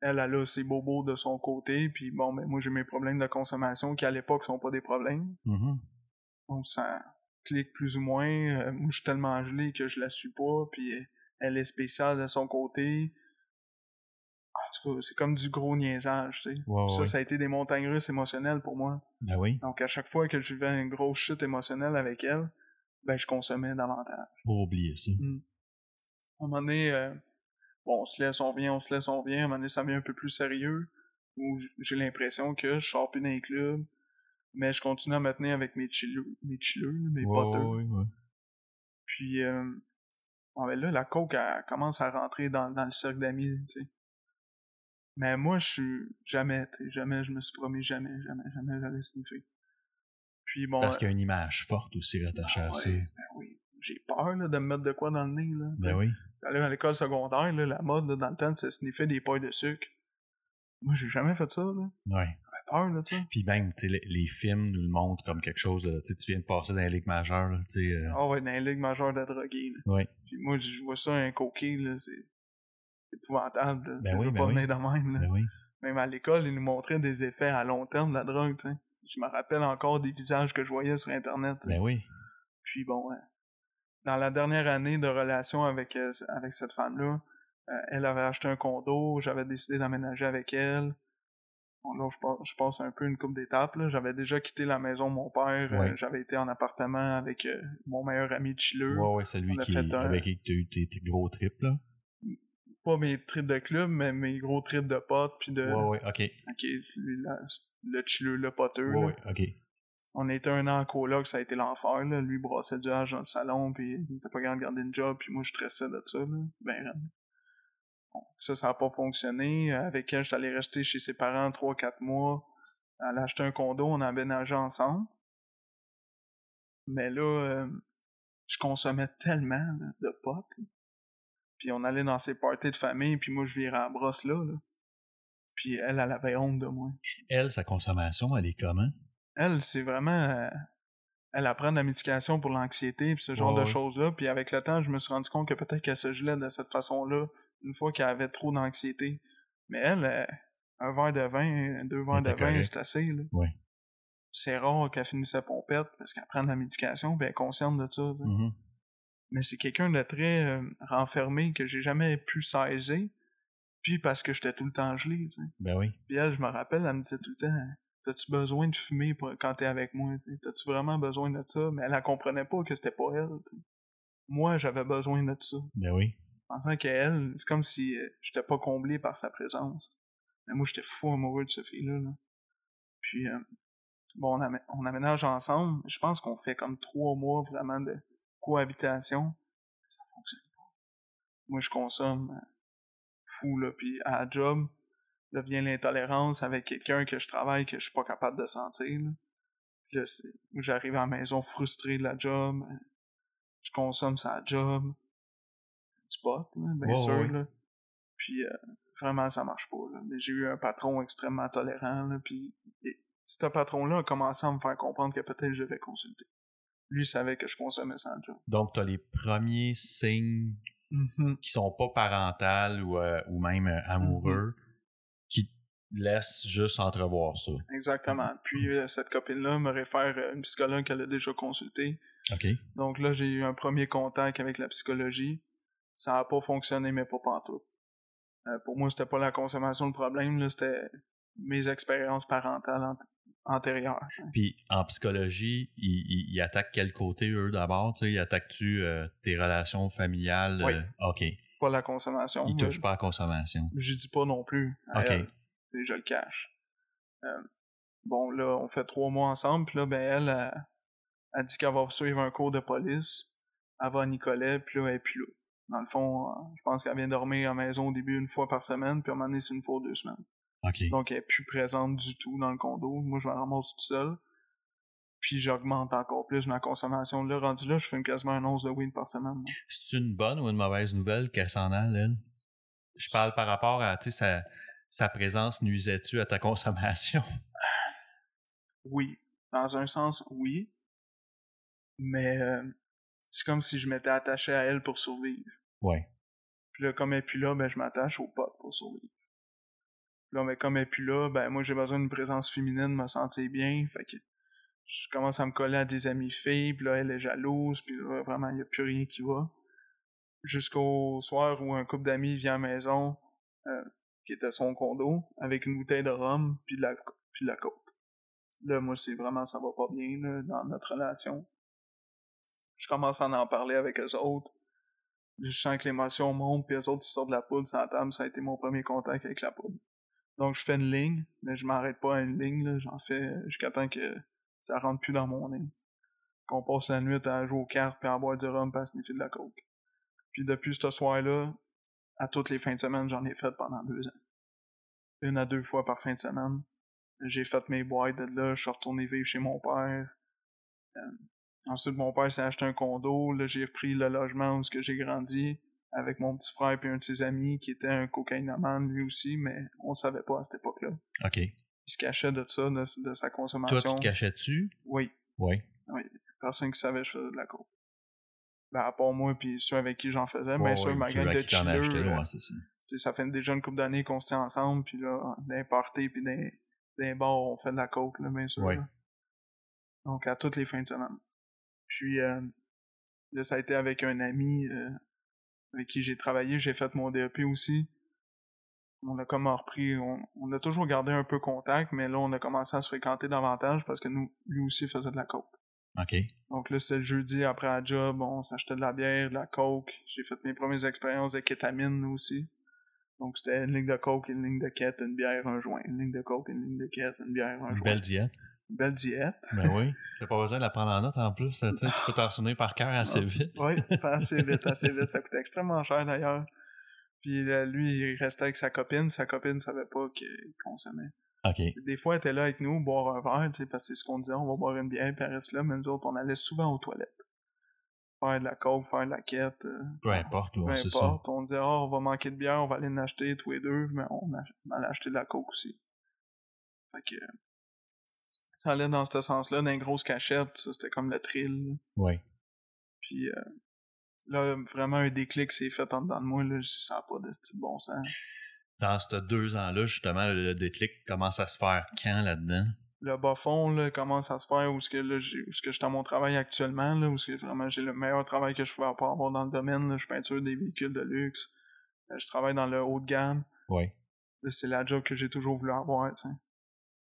[0.00, 3.18] Elle, elle a ses bobos de son côté, puis bon, ben, moi, j'ai mes problèmes
[3.18, 5.34] de consommation qui, à l'époque, sont pas des problèmes.
[5.44, 5.78] Mhm.
[6.48, 7.04] Donc, ça
[7.44, 8.28] clique plus ou moins.
[8.28, 11.02] Euh, moi, je suis tellement gelé que je la suis pas, puis euh,
[11.40, 13.12] elle est spéciale de son côté.
[14.54, 16.60] En tout cas, c'est comme du gros niaisage, tu sais.
[16.66, 19.00] Ouais, ça, ça a été des montagnes russes émotionnelles pour moi.
[19.20, 19.58] Ben oui.
[19.58, 22.50] Donc, à chaque fois que je vivais une grosse chute émotionnelle avec elle,
[23.04, 24.26] ben, je consommais davantage.
[24.44, 25.10] Pour oublier ça.
[25.10, 25.14] À
[26.44, 27.14] un moment donné, euh,
[27.86, 29.38] bon, on se laisse, on vient, on se laisse, on vient.
[29.38, 30.88] À un moment donné, ça devient un peu plus sérieux.
[31.40, 33.84] Où j'ai l'impression que je sors plus d'un club,
[34.54, 37.62] mais je continue à me tenir avec mes chilleux, mes chilleux, mes Ouais, poteux.
[37.64, 38.04] ouais, ouais.
[39.06, 39.64] Puis, euh,
[40.58, 43.80] bon, ben là, la coke, elle commence à rentrer dans, dans le cercle d'amis, tu
[43.80, 43.88] sais.
[45.16, 48.80] Mais moi, je suis jamais, tu sais, jamais, je me suis promis jamais, jamais, jamais
[48.80, 49.44] j'allais sniffer.
[50.44, 52.90] Puis bon, Parce qu'il y a une image forte aussi rattachée à ouais, ça.
[52.90, 55.70] ben oui, j'ai peur là, de me mettre de quoi dans le nez, là.
[55.78, 56.10] Ben oui.
[56.42, 59.40] J'allais à l'école secondaire, là, la mode là, dans le temps, c'est sniffer des pailles
[59.40, 59.86] de sucre.
[60.82, 61.90] Moi, j'ai jamais fait ça, là.
[62.06, 62.38] Ouais.
[62.70, 63.22] Peur, là, tu sais.
[63.30, 66.00] Puis même, tu sais, les, les films nous le montrent comme quelque chose de.
[66.00, 67.94] Tu sais, tu viens de passer dans la Ligue majeure, là, tu sais.
[67.96, 69.92] euh, Ah ouais, dans les ligues majeures de drogués, là.
[69.92, 70.08] Ouais.
[70.26, 72.12] Puis moi, je vois ça, un coquet, là, c'est
[73.12, 73.98] épouvantable, là.
[74.02, 74.54] Ben Je oui, ben pas oui.
[74.54, 75.18] venir de même, là.
[75.20, 75.42] Ben oui.
[75.82, 78.68] Même à l'école, ils nous montraient des effets à long terme de la drogue, tu
[78.68, 78.74] sais.
[79.10, 81.58] Je me rappelle encore des visages que je voyais sur Internet.
[81.66, 82.02] Ben oui.
[82.64, 83.14] Puis bon, euh,
[84.04, 87.20] dans la dernière année de relation avec, euh, avec cette femme-là,
[87.70, 90.94] euh, elle avait acheté un condo, j'avais décidé d'aménager avec elle.
[91.84, 93.76] Bon, là, je passe, je passe un peu une coupe d'étapes.
[93.76, 93.88] là.
[93.88, 95.72] J'avais déjà quitté la maison de mon père.
[95.72, 95.92] euh, Ouais.
[95.96, 98.98] j'avais été en appartement avec euh, mon meilleur ami de chilleux.
[98.98, 101.78] Ouais, ouais, celui qui, un- avec qui tu as eu tes, tes gros trips, là.
[102.84, 105.34] Pas mes trips de club, mais mes gros trips de potes.
[105.40, 105.62] Puis de...
[105.66, 106.22] Ouais, ouais, ok.
[106.50, 106.62] Ok,
[106.96, 107.38] lui, là,
[107.84, 108.94] le chilleux, le poteux.
[108.94, 109.42] Ouais, ok.
[110.14, 112.20] On était un an en coloc, ça a été l'enfer, là.
[112.20, 114.94] Lui brassait du hache dans le salon, puis il était pas capable de garder une
[114.94, 116.26] job, puis moi je stressais de ça, là.
[116.62, 116.92] Ben,
[118.36, 119.72] ça, ça a pas fonctionné.
[119.72, 122.44] Avec elle, j'étais allé rester chez ses parents 3-4 mois.
[123.00, 125.06] Elle a acheté un condo, on a aménagé ensemble.
[126.86, 127.68] Mais là, euh,
[128.46, 130.44] je consommais tellement là, de pot.
[131.58, 134.24] Puis on allait dans ses parties de famille, puis moi, je virais à la brosse
[134.24, 134.34] là.
[134.34, 134.54] là.
[135.54, 136.92] Puis elle, elle avait honte de moi.
[137.28, 138.88] Elle, sa consommation, elle est comment?
[139.36, 140.10] Elle, c'est vraiment...
[140.10, 140.48] euh,
[141.32, 144.12] elle apprend de la médication pour l'anxiété, puis ce genre de choses-là.
[144.12, 146.48] Puis avec le temps, je me suis rendu compte que peut-être qu'elle se gelait de
[146.48, 147.26] cette façon-là,
[147.62, 149.20] une fois qu'elle avait trop d'anxiété.
[149.68, 150.26] Mais elle, euh,
[150.80, 153.12] un verre de vin, deux verres de vin, c'est assez.
[153.12, 153.22] Là.
[153.32, 153.48] Ouais.
[154.30, 157.34] C'est rare qu'elle finisse sa pompette parce qu'elle prend de la médication, puis elle est
[157.34, 158.14] consciente de ça.
[158.18, 158.52] Mhm.
[159.30, 163.08] Mais c'est quelqu'un de très euh, renfermé que j'ai jamais pu saisir.
[163.82, 165.28] Puis parce que j'étais tout le temps gelé.
[165.28, 165.48] tu sais.
[165.60, 165.90] Ben oui.
[166.08, 167.54] Puis elle, je me rappelle, elle me disait tout le temps
[168.04, 170.14] T'as-tu besoin de fumer pour, quand t'es avec moi?
[170.42, 171.70] T'as-tu vraiment besoin de ça?
[171.72, 173.28] Mais elle, elle comprenait pas que c'était pas elle.
[174.28, 175.58] Moi, j'avais besoin de ça.
[175.74, 176.14] Ben oui.
[176.48, 179.94] Pensant qu'elle, c'est comme si euh, j'étais pas comblé par sa présence.
[180.46, 181.98] Mais moi, j'étais fou amoureux de cette fille-là.
[181.98, 182.10] là.
[183.00, 183.38] Puis, euh,
[184.14, 185.82] bon, on, on aménage ensemble.
[185.86, 187.96] Je pense qu'on fait comme trois mois vraiment de
[188.40, 189.34] cohabitation.
[189.88, 190.72] Ça fonctionne pas.
[191.48, 192.46] Moi, je consomme euh,
[193.26, 193.70] fou, là.
[193.72, 194.68] Puis, à la job,
[195.32, 199.00] là vient l'intolérance avec quelqu'un que je travaille que je suis pas capable de sentir.
[199.00, 200.04] Là.
[200.54, 202.64] J'arrive à la maison frustré de la job.
[203.62, 204.94] Je consomme sa job.
[206.18, 207.30] Du pot, là, bien sûr.
[207.30, 207.46] Là.
[208.16, 208.50] Puis, euh,
[209.00, 209.76] vraiment, ça marche pas.
[209.92, 210.00] Là.
[210.06, 212.06] Mais j'ai eu un patron extrêmement tolérant.
[212.06, 212.54] Là, puis,
[212.84, 216.24] et ce patron-là a commencé à me faire comprendre que peut-être je devais consulter.
[216.90, 218.36] Lui savait que je consommais sans job.
[218.46, 220.54] Donc, tu as les premiers signes
[221.42, 224.54] qui sont pas parentales ou, euh, ou même euh, amoureux
[225.28, 225.52] qui te
[225.92, 227.52] laissent juste entrevoir ça.
[227.74, 228.30] Exactement.
[228.44, 231.98] Puis euh, cette copine-là me réfère à une psychologue qu'elle a déjà consultée.
[232.32, 232.46] OK.
[232.76, 235.42] Donc là, j'ai eu un premier contact avec la psychologie.
[235.98, 237.64] Ça n'a pas fonctionné, mais pas pantoute.
[238.46, 240.88] Euh, pour moi, c'était pas la consommation le problème, là, c'était
[241.36, 242.98] mes expériences parentales ant-
[243.44, 244.06] antérieures.
[244.32, 247.94] Puis en psychologie, ils, ils, ils attaquent quel côté, eux, d'abord?
[247.94, 250.62] Tu sais, ils attaquent-tu euh, tes relations familiales?
[250.64, 250.72] Oui.
[250.74, 251.24] euh, OK.
[251.60, 252.46] Pas la consommation.
[252.46, 253.62] Ils touchent pas à la consommation.
[253.74, 255.06] Je dis pas non plus à OK.
[255.08, 255.28] elle.
[255.74, 256.56] Et je le cache.
[258.04, 260.64] Bon, là, on fait trois mois ensemble, puis là, ben, elle, elle,
[261.34, 263.24] elle dit qu'elle va suivre un cours de police.
[263.80, 265.26] Elle va à Nicolet, puis là, elle est plus là.
[265.68, 268.28] Dans le fond, euh, je pense qu'elle vient dormir à la maison au début une
[268.28, 270.24] fois par semaine, puis à un moment donné, c'est une fois ou deux semaines.
[270.90, 273.00] Donc, elle est plus présente du tout dans le condo.
[273.00, 274.16] Moi, je me ramasse tout seul.
[275.20, 277.24] Puis, j'augmente encore plus ma consommation.
[277.24, 279.44] Là, rendu là, je fume quasiment un once de weed par semaine.
[279.68, 282.16] C'est une bonne ou une mauvaise nouvelle qu'elle s'en aille, elle?
[282.96, 284.42] Je parle par rapport à, tu sais, sa,
[284.88, 287.22] sa présence nuisait-tu à ta consommation?
[288.84, 289.18] Oui.
[289.52, 290.70] Dans un sens, oui.
[291.98, 292.62] Mais euh,
[293.28, 295.50] c'est comme si je m'étais attaché à elle pour survivre.
[295.80, 296.08] Ouais.
[296.72, 299.12] Puis là, comme elle est plus là, ben je m'attache au pote pour survivre.
[300.32, 303.06] Là, mais comme elle est plus là, ben moi j'ai besoin d'une présence féminine, me
[303.06, 303.86] sentir bien.
[303.92, 304.16] Fait que
[304.88, 307.94] je commence à me coller à des amies filles, puis là, elle est jalouse, puis
[307.96, 309.50] là, vraiment, il n'y a plus rien qui va.
[310.42, 313.16] Jusqu'au soir où un couple d'amis vient à la maison,
[313.66, 313.84] euh,
[314.24, 316.94] qui était son condo, avec une bouteille de rhum, puis de la,
[317.32, 317.74] puis de la coke.
[318.64, 321.46] Là, moi, c'est vraiment, ça va pas bien, là, dans notre relation.
[322.76, 324.50] Je commence à en parler avec eux autres.
[325.40, 328.12] Je sens que l'émotion monte, puis eux autres, sortent de la poudre la table.
[328.12, 329.78] Ça a été mon premier contact avec la poudre.
[330.36, 332.78] Donc, je fais une ligne, mais je m'arrête pas à une ligne, là.
[332.78, 334.16] J'en fais jusqu'à temps que
[334.62, 335.70] ça rentre plus dans mon nez.
[336.46, 338.86] Qu'on passe la nuit à jouer aux cartes, puis à boire du rhum, puis à
[338.86, 339.66] sniffer de la coke.
[340.32, 341.52] Puis depuis ce soir-là,
[342.18, 344.20] à toutes les fins de semaine, j'en ai fait pendant deux ans.
[345.22, 346.62] Une à deux fois par fin de semaine.
[347.22, 350.08] J'ai fait mes boîtes de là, je suis retourné vivre chez mon père.
[350.96, 351.00] Euh,
[351.68, 353.32] ensuite, mon père s'est acheté un condo.
[353.32, 355.58] Là, j'ai pris le logement où j'ai grandi
[355.92, 359.36] avec mon petit frère et un de ses amis qui était un cocaïnomane lui aussi,
[359.38, 360.90] mais on savait pas à cette époque-là.
[361.24, 361.36] OK.
[361.36, 361.52] Il
[361.86, 363.94] se cachait de ça, de, de sa Toi, consommation.
[363.94, 364.70] tu te cachais-tu?
[364.84, 365.62] Oui, Oui.
[366.40, 367.66] personne qui savait que je faisais de la coke.
[368.70, 371.24] Ben, à part moi puis ceux avec qui j'en faisais, bien sûr, ouais, ma ceux
[371.24, 372.36] gang de chillers, euh, ouais, ça.
[372.38, 372.52] tu
[372.86, 376.10] sais, ça fait déjà une couple d'années qu'on se tient ensemble, puis là, d'un party,
[376.10, 376.50] puis d'un
[376.98, 378.64] d'un bar, on fait de la coke, là, bien sûr.
[378.64, 378.76] Ouais.
[378.76, 378.86] là.
[380.04, 381.16] Donc, à toutes les fins de semaine.
[381.88, 382.40] Puis, euh,
[383.32, 384.90] là, ça a été avec un ami euh,
[385.74, 387.88] avec qui j'ai travaillé, j'ai fait mon DEP aussi.
[389.02, 392.32] On a comme repris, on, on a toujours gardé un peu contact, mais là, on
[392.32, 395.46] a commencé à se fréquenter davantage parce que nous, lui aussi faisait de la coke.
[396.00, 396.14] OK.
[396.50, 399.46] Donc là, c'était le jeudi après la job, on s'achetait de la bière, de la
[399.46, 399.92] coke.
[400.06, 402.48] J'ai fait mes premières expériences de kétamine aussi.
[403.20, 405.80] Donc c'était une ligne de coke, une ligne de quête, une bière, un joint.
[405.84, 407.84] Une ligne de coke, une ligne de quête, une bière, un Une joint.
[407.84, 408.32] belle diète.
[408.70, 409.34] Belle diète.
[409.54, 409.94] Ben oui.
[410.20, 411.50] T'as pas besoin de la prendre en note en plus.
[411.58, 413.52] Tu sais, tu peux t'en souvenir par cœur assez vite.
[413.58, 415.10] Oui, assez vite, assez vite.
[415.10, 416.44] Ça coûtait extrêmement cher d'ailleurs.
[417.22, 419.08] Puis là, lui, il restait avec sa copine.
[419.10, 421.08] Sa copine savait pas qu'il consommait.
[421.44, 421.60] OK.
[421.86, 424.00] Des fois, elle était là avec nous, boire un verre, tu sais, parce que c'est
[424.00, 426.04] ce qu'on disait, on va boire une bière, puis elle reste là, mais nous autres,
[426.06, 427.14] on allait souvent aux toilettes.
[428.20, 429.64] Faire de la coke, faire de la quête.
[429.64, 430.98] euh, Peu importe, peu ouais, c'est ça.
[430.98, 431.28] importe.
[431.28, 433.60] On disait, oh, on va manquer de bière, on va aller en acheter tous les
[433.60, 435.80] deux, mais on, on allait acheter de la coke aussi.
[436.92, 437.14] Fait que,
[438.58, 441.64] ça allait dans ce sens-là, dans les grosses cachettes, ça, c'était comme le thrill.
[441.64, 441.74] là.
[441.96, 442.20] Ouais.
[443.02, 443.44] Puis euh,
[444.26, 447.32] là, vraiment, un déclic s'est fait en dedans de moi, là, je n'a pas de
[447.32, 448.06] style bon sens.
[448.80, 452.66] Dans ces deux ans-là, justement, le, déclic commence à se faire quand là-dedans?
[453.00, 455.70] le bas fond là, commence à se faire où ce que là où ce que
[455.70, 458.64] j'étais à mon travail actuellement là où ce que vraiment j'ai le meilleur travail que
[458.64, 461.48] je pouvais pas avoir dans le domaine là, je peinture des véhicules de luxe
[462.10, 463.44] Euh, je travaille dans le haut de gamme.
[463.70, 466.12] Là, c'est la job que j'ai toujours voulu avoir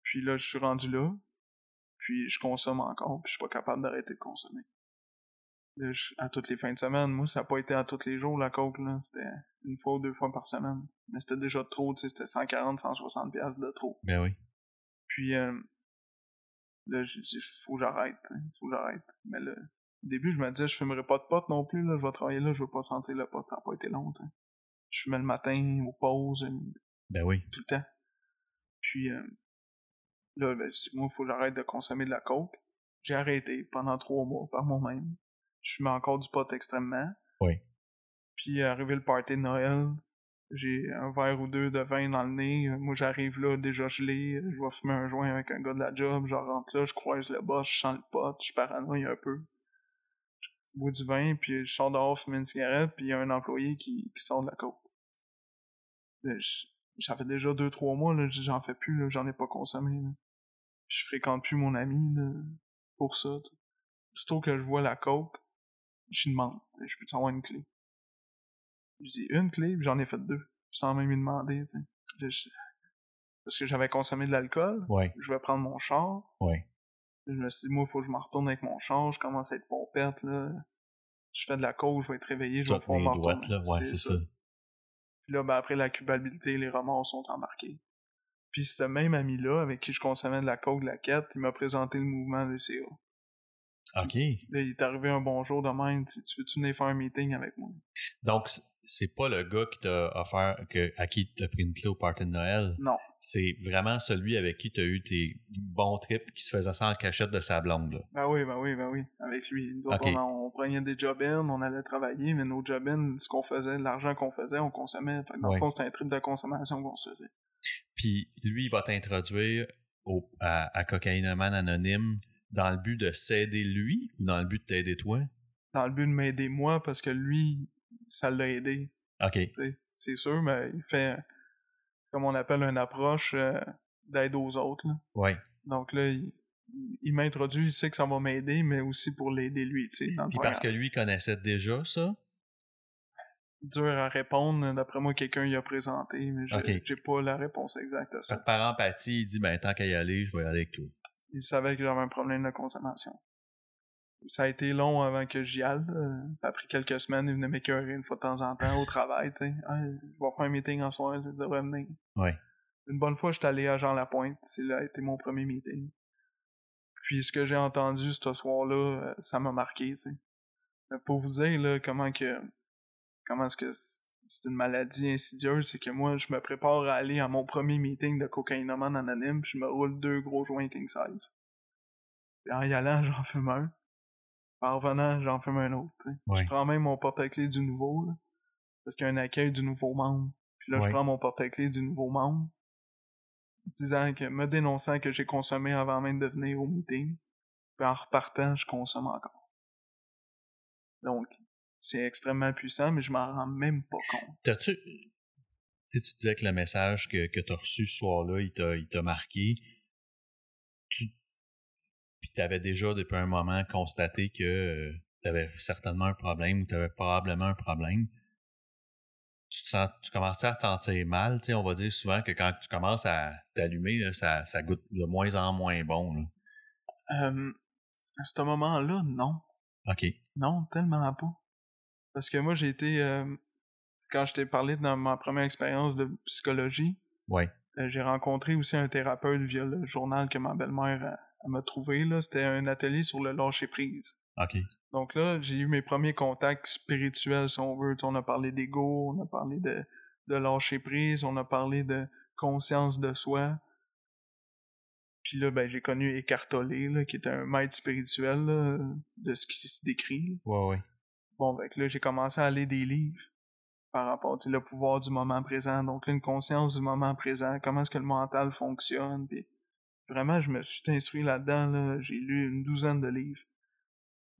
[0.05, 1.13] puis là je suis rendu là
[2.01, 4.63] puis je consomme encore puis je suis pas capable d'arrêter de consommer
[5.77, 8.05] Là, je- à toutes les fins de semaine moi ça a pas été à tous
[8.05, 9.25] les jours la coke là c'était
[9.65, 12.81] une fois ou deux fois par semaine mais c'était déjà trop tu sais c'était 140
[12.81, 14.35] 160 pièces de trop Ben oui.
[15.07, 15.53] puis euh,
[16.87, 19.05] là, j'ai dit, faut que j'arrête, faut que j'arrête.
[19.25, 19.53] Mais là,
[20.03, 22.11] au début, je me disais, je fumerai pas de pote non plus, là, je vais
[22.11, 24.29] travailler là, je veux pas sentir le pote, ça a pas été long, tu sais.
[24.89, 26.49] Je fumais le matin, aux pauses,
[27.11, 27.49] Ben oui.
[27.53, 27.85] tout le temps.
[28.81, 29.23] Puis euh,
[30.37, 32.55] là, ben, moi, faut que j'arrête de consommer de la coke.
[33.03, 35.17] J'ai arrêté pendant trois mois par moi-même.
[35.63, 37.09] Je fumais encore du pot extrêmement.
[37.41, 37.61] Oui.
[38.37, 39.89] Puis arrivé le party de Noël,
[40.53, 42.69] j'ai un verre ou deux de vin dans le nez.
[42.79, 44.41] Moi, j'arrive là, déjà gelé.
[44.43, 46.27] Je vais fumer un joint avec un gars de la job.
[46.27, 49.17] Je rentre là, je croise le boss, je sens le pot, je suis paranoïe un
[49.17, 49.39] peu.
[50.41, 53.21] Je bois du vin, puis je sors dehors fumer une cigarette, puis il y a
[53.21, 54.79] un employé qui, qui sort de la coke.
[56.23, 56.35] Là,
[57.01, 60.01] je- J'avais déjà deux, trois mois, là, j'en fais plus, là, j'en ai pas consommé.
[60.01, 60.11] Là.
[60.89, 62.31] Je fréquente plus mon ami là,
[62.97, 63.39] pour ça.
[64.15, 65.37] Aussitôt que je vois la coke,
[66.11, 67.65] je demande, je peux-tu avoir une clé?
[69.01, 70.41] Je dis une clé, puis j'en ai fait deux,
[70.71, 71.65] sans même lui demander.
[72.19, 72.49] Là, je-
[73.45, 75.15] Parce que j'avais consommé de l'alcool, Ouais.
[75.19, 76.23] je vais prendre mon char.
[76.41, 76.67] Ouais.
[77.27, 79.19] Je me suis dit, moi, il faut que je me retourne avec mon char, je
[79.19, 80.53] commence à être pompette, là.
[81.33, 83.37] Je fais de la coke, je vais être réveillé, je vais pouvoir les me droites,
[83.45, 83.67] retourner.
[83.67, 84.15] Ouais, c'est ça.
[85.31, 87.79] Puis là, ben, après la culpabilité, les remords sont embarqués.
[88.51, 91.41] Puis ce même ami-là, avec qui je consommais de la coke, de la quête, il
[91.41, 92.83] m'a présenté le mouvement des CA.
[94.03, 94.15] OK.
[94.15, 97.33] Là, il est arrivé un bonjour de même, tu tu veux-tu venir faire un meeting
[97.33, 97.71] avec moi?
[98.25, 98.49] Donc,
[98.83, 101.95] c'est pas le gars qui t'a offert, que, à qui t'as pris une clé au
[101.95, 102.75] party de Noël.
[102.79, 102.97] Non.
[103.19, 106.95] C'est vraiment celui avec qui t'as eu tes bons trips qui se faisait ça en
[106.95, 108.01] cachette de sa blonde, là.
[108.13, 109.75] Ben oui, ben oui, ben oui, avec lui.
[109.75, 113.43] Nous autres, on, on prenait des job-in, on allait travailler, mais nos job-in, ce qu'on
[113.43, 115.23] faisait, l'argent qu'on faisait, on consommait.
[115.25, 117.31] Fait que dans le fond, c'était un trip de consommation qu'on se faisait.
[117.95, 119.67] Puis lui, il va t'introduire
[120.05, 122.21] au, à, à Cocaïnoman Anonyme
[122.53, 125.21] dans le but de s'aider lui ou dans le but de t'aider toi?
[125.75, 127.69] Dans le but de m'aider moi, parce que lui,
[128.07, 128.91] ça l'a aidé.
[129.23, 129.39] OK.
[129.95, 131.17] C'est sûr, mais il fait,
[132.11, 133.61] comme on appelle, une approche euh,
[134.07, 134.87] d'aide aux autres.
[134.87, 134.95] là.
[135.15, 135.37] Ouais.
[135.67, 136.33] Donc là, il,
[137.03, 140.13] il m'introduit, il sait que ça va m'aider, mais aussi pour l'aider lui, tu sais,
[140.31, 142.15] Puis parce que lui connaissait déjà ça?
[143.63, 146.83] Dur à répondre, d'après moi, quelqu'un y a présenté, mais j'ai Ok.
[146.83, 148.39] j'ai pas la réponse exacte à ça.
[148.39, 150.85] Par empathie, il dit, ben, tant qu'à y aller, je vais y aller avec toi.
[151.35, 153.13] Il savait que j'avais un problème de consommation.
[154.27, 155.85] Ça a été long avant que j'y aille.
[155.89, 156.23] là.
[156.37, 157.29] Ça a pris quelques semaines.
[157.29, 159.33] Il venait m'écœurer une fois de temps en temps au travail.
[159.33, 159.47] tu sais.
[159.47, 161.87] Hey, je vais faire un meeting en soir, je devrais venir.
[162.17, 162.37] Ouais.
[162.87, 164.39] Une bonne fois, j'étais allé à Jean Lapointe.
[164.43, 165.91] C'est là a été mon premier meeting.
[167.05, 169.91] Puis ce que j'ai entendu ce soir-là, euh, ça m'a marqué.
[169.91, 170.11] tu sais.
[170.91, 172.41] Mais Pour vous dire là, comment que
[173.27, 173.71] comment est-ce que
[174.27, 177.79] c'est une maladie insidieuse, c'est que moi, je me prépare à aller à mon premier
[177.79, 181.31] meeting de cocaïnomane anonyme, puis je me roule deux gros joints king size.
[182.45, 183.73] Puis en y allant, j'en fume un.
[184.61, 186.07] En revenant, j'en fume un autre.
[186.27, 186.39] Ouais.
[186.41, 188.13] Je prends même mon porte-clés du nouveau, là,
[188.85, 190.31] parce qu'il y a un accueil du nouveau membre.
[190.59, 190.85] Puis là, Ouais.
[190.87, 192.49] je prends mon porte-clés du nouveau membre,
[193.67, 197.17] disant que, me dénonçant que j'ai consommé avant même de venir au meeting.
[197.79, 199.51] Puis en repartant, je consomme encore.
[201.03, 201.27] Donc,
[201.79, 204.37] c'est extrêmement puissant, mais je m'en rends même pas compte.
[204.43, 204.77] T'as-tu.
[204.77, 208.53] Tu sais, tu disais que le message que, que tu as reçu ce soir-là, il
[208.53, 209.55] t'a, il t'a marqué.
[210.91, 211.07] Tu.
[212.21, 214.93] Puis t'avais déjà depuis un moment constaté que
[215.23, 218.09] tu avais certainement un problème ou tu avais probablement un problème.
[219.49, 221.41] Tu, te sens, tu commençais à te sentir mal.
[221.41, 224.63] Tu sais, on va dire souvent que quand tu commences à t'allumer, là, ça, ça
[224.63, 226.15] goûte de moins en moins bon.
[226.15, 227.27] Là.
[227.29, 227.53] Euh,
[228.19, 229.41] à ce moment-là, non.
[229.87, 230.05] OK.
[230.37, 231.33] Non, tellement pas.
[232.13, 233.03] Parce que moi, j'ai été...
[233.03, 233.25] euh,
[234.11, 236.97] quand je t'ai parlé dans ma première expérience de psychologie,
[237.29, 237.51] Ouais.
[237.79, 241.63] euh, j'ai rencontré aussi un thérapeute via le journal que ma belle-mère euh, elle m'a
[241.63, 242.05] trouvé.
[242.05, 242.23] là.
[242.23, 244.17] C'était un atelier sur le lâcher-prise.
[244.39, 244.57] OK.
[244.93, 247.97] Donc là, j'ai eu mes premiers contacts spirituels, si on veut.
[247.97, 249.85] Tu sais, on a parlé d'ego, on a parlé de,
[250.29, 253.59] de lâcher prise, on a parlé de conscience de soi.
[255.23, 258.79] Puis là, ben, j'ai connu Écartolé, là, qui était un maître spirituel là,
[259.19, 260.27] de ce qui se décrit.
[260.27, 260.35] là.
[260.45, 260.83] Ouais, ouais.
[261.39, 263.21] Bon, ben, là, j'ai commencé à lire des livres
[263.93, 265.85] par rapport, tu sais, le pouvoir du moment présent.
[265.85, 269.27] Donc, là, une conscience du moment présent, comment est-ce que le mental fonctionne.
[269.27, 269.47] Puis
[270.11, 271.67] vraiment, je me suis instruit là-dedans.
[271.71, 272.01] Là.
[272.01, 273.41] J'ai lu une douzaine de livres.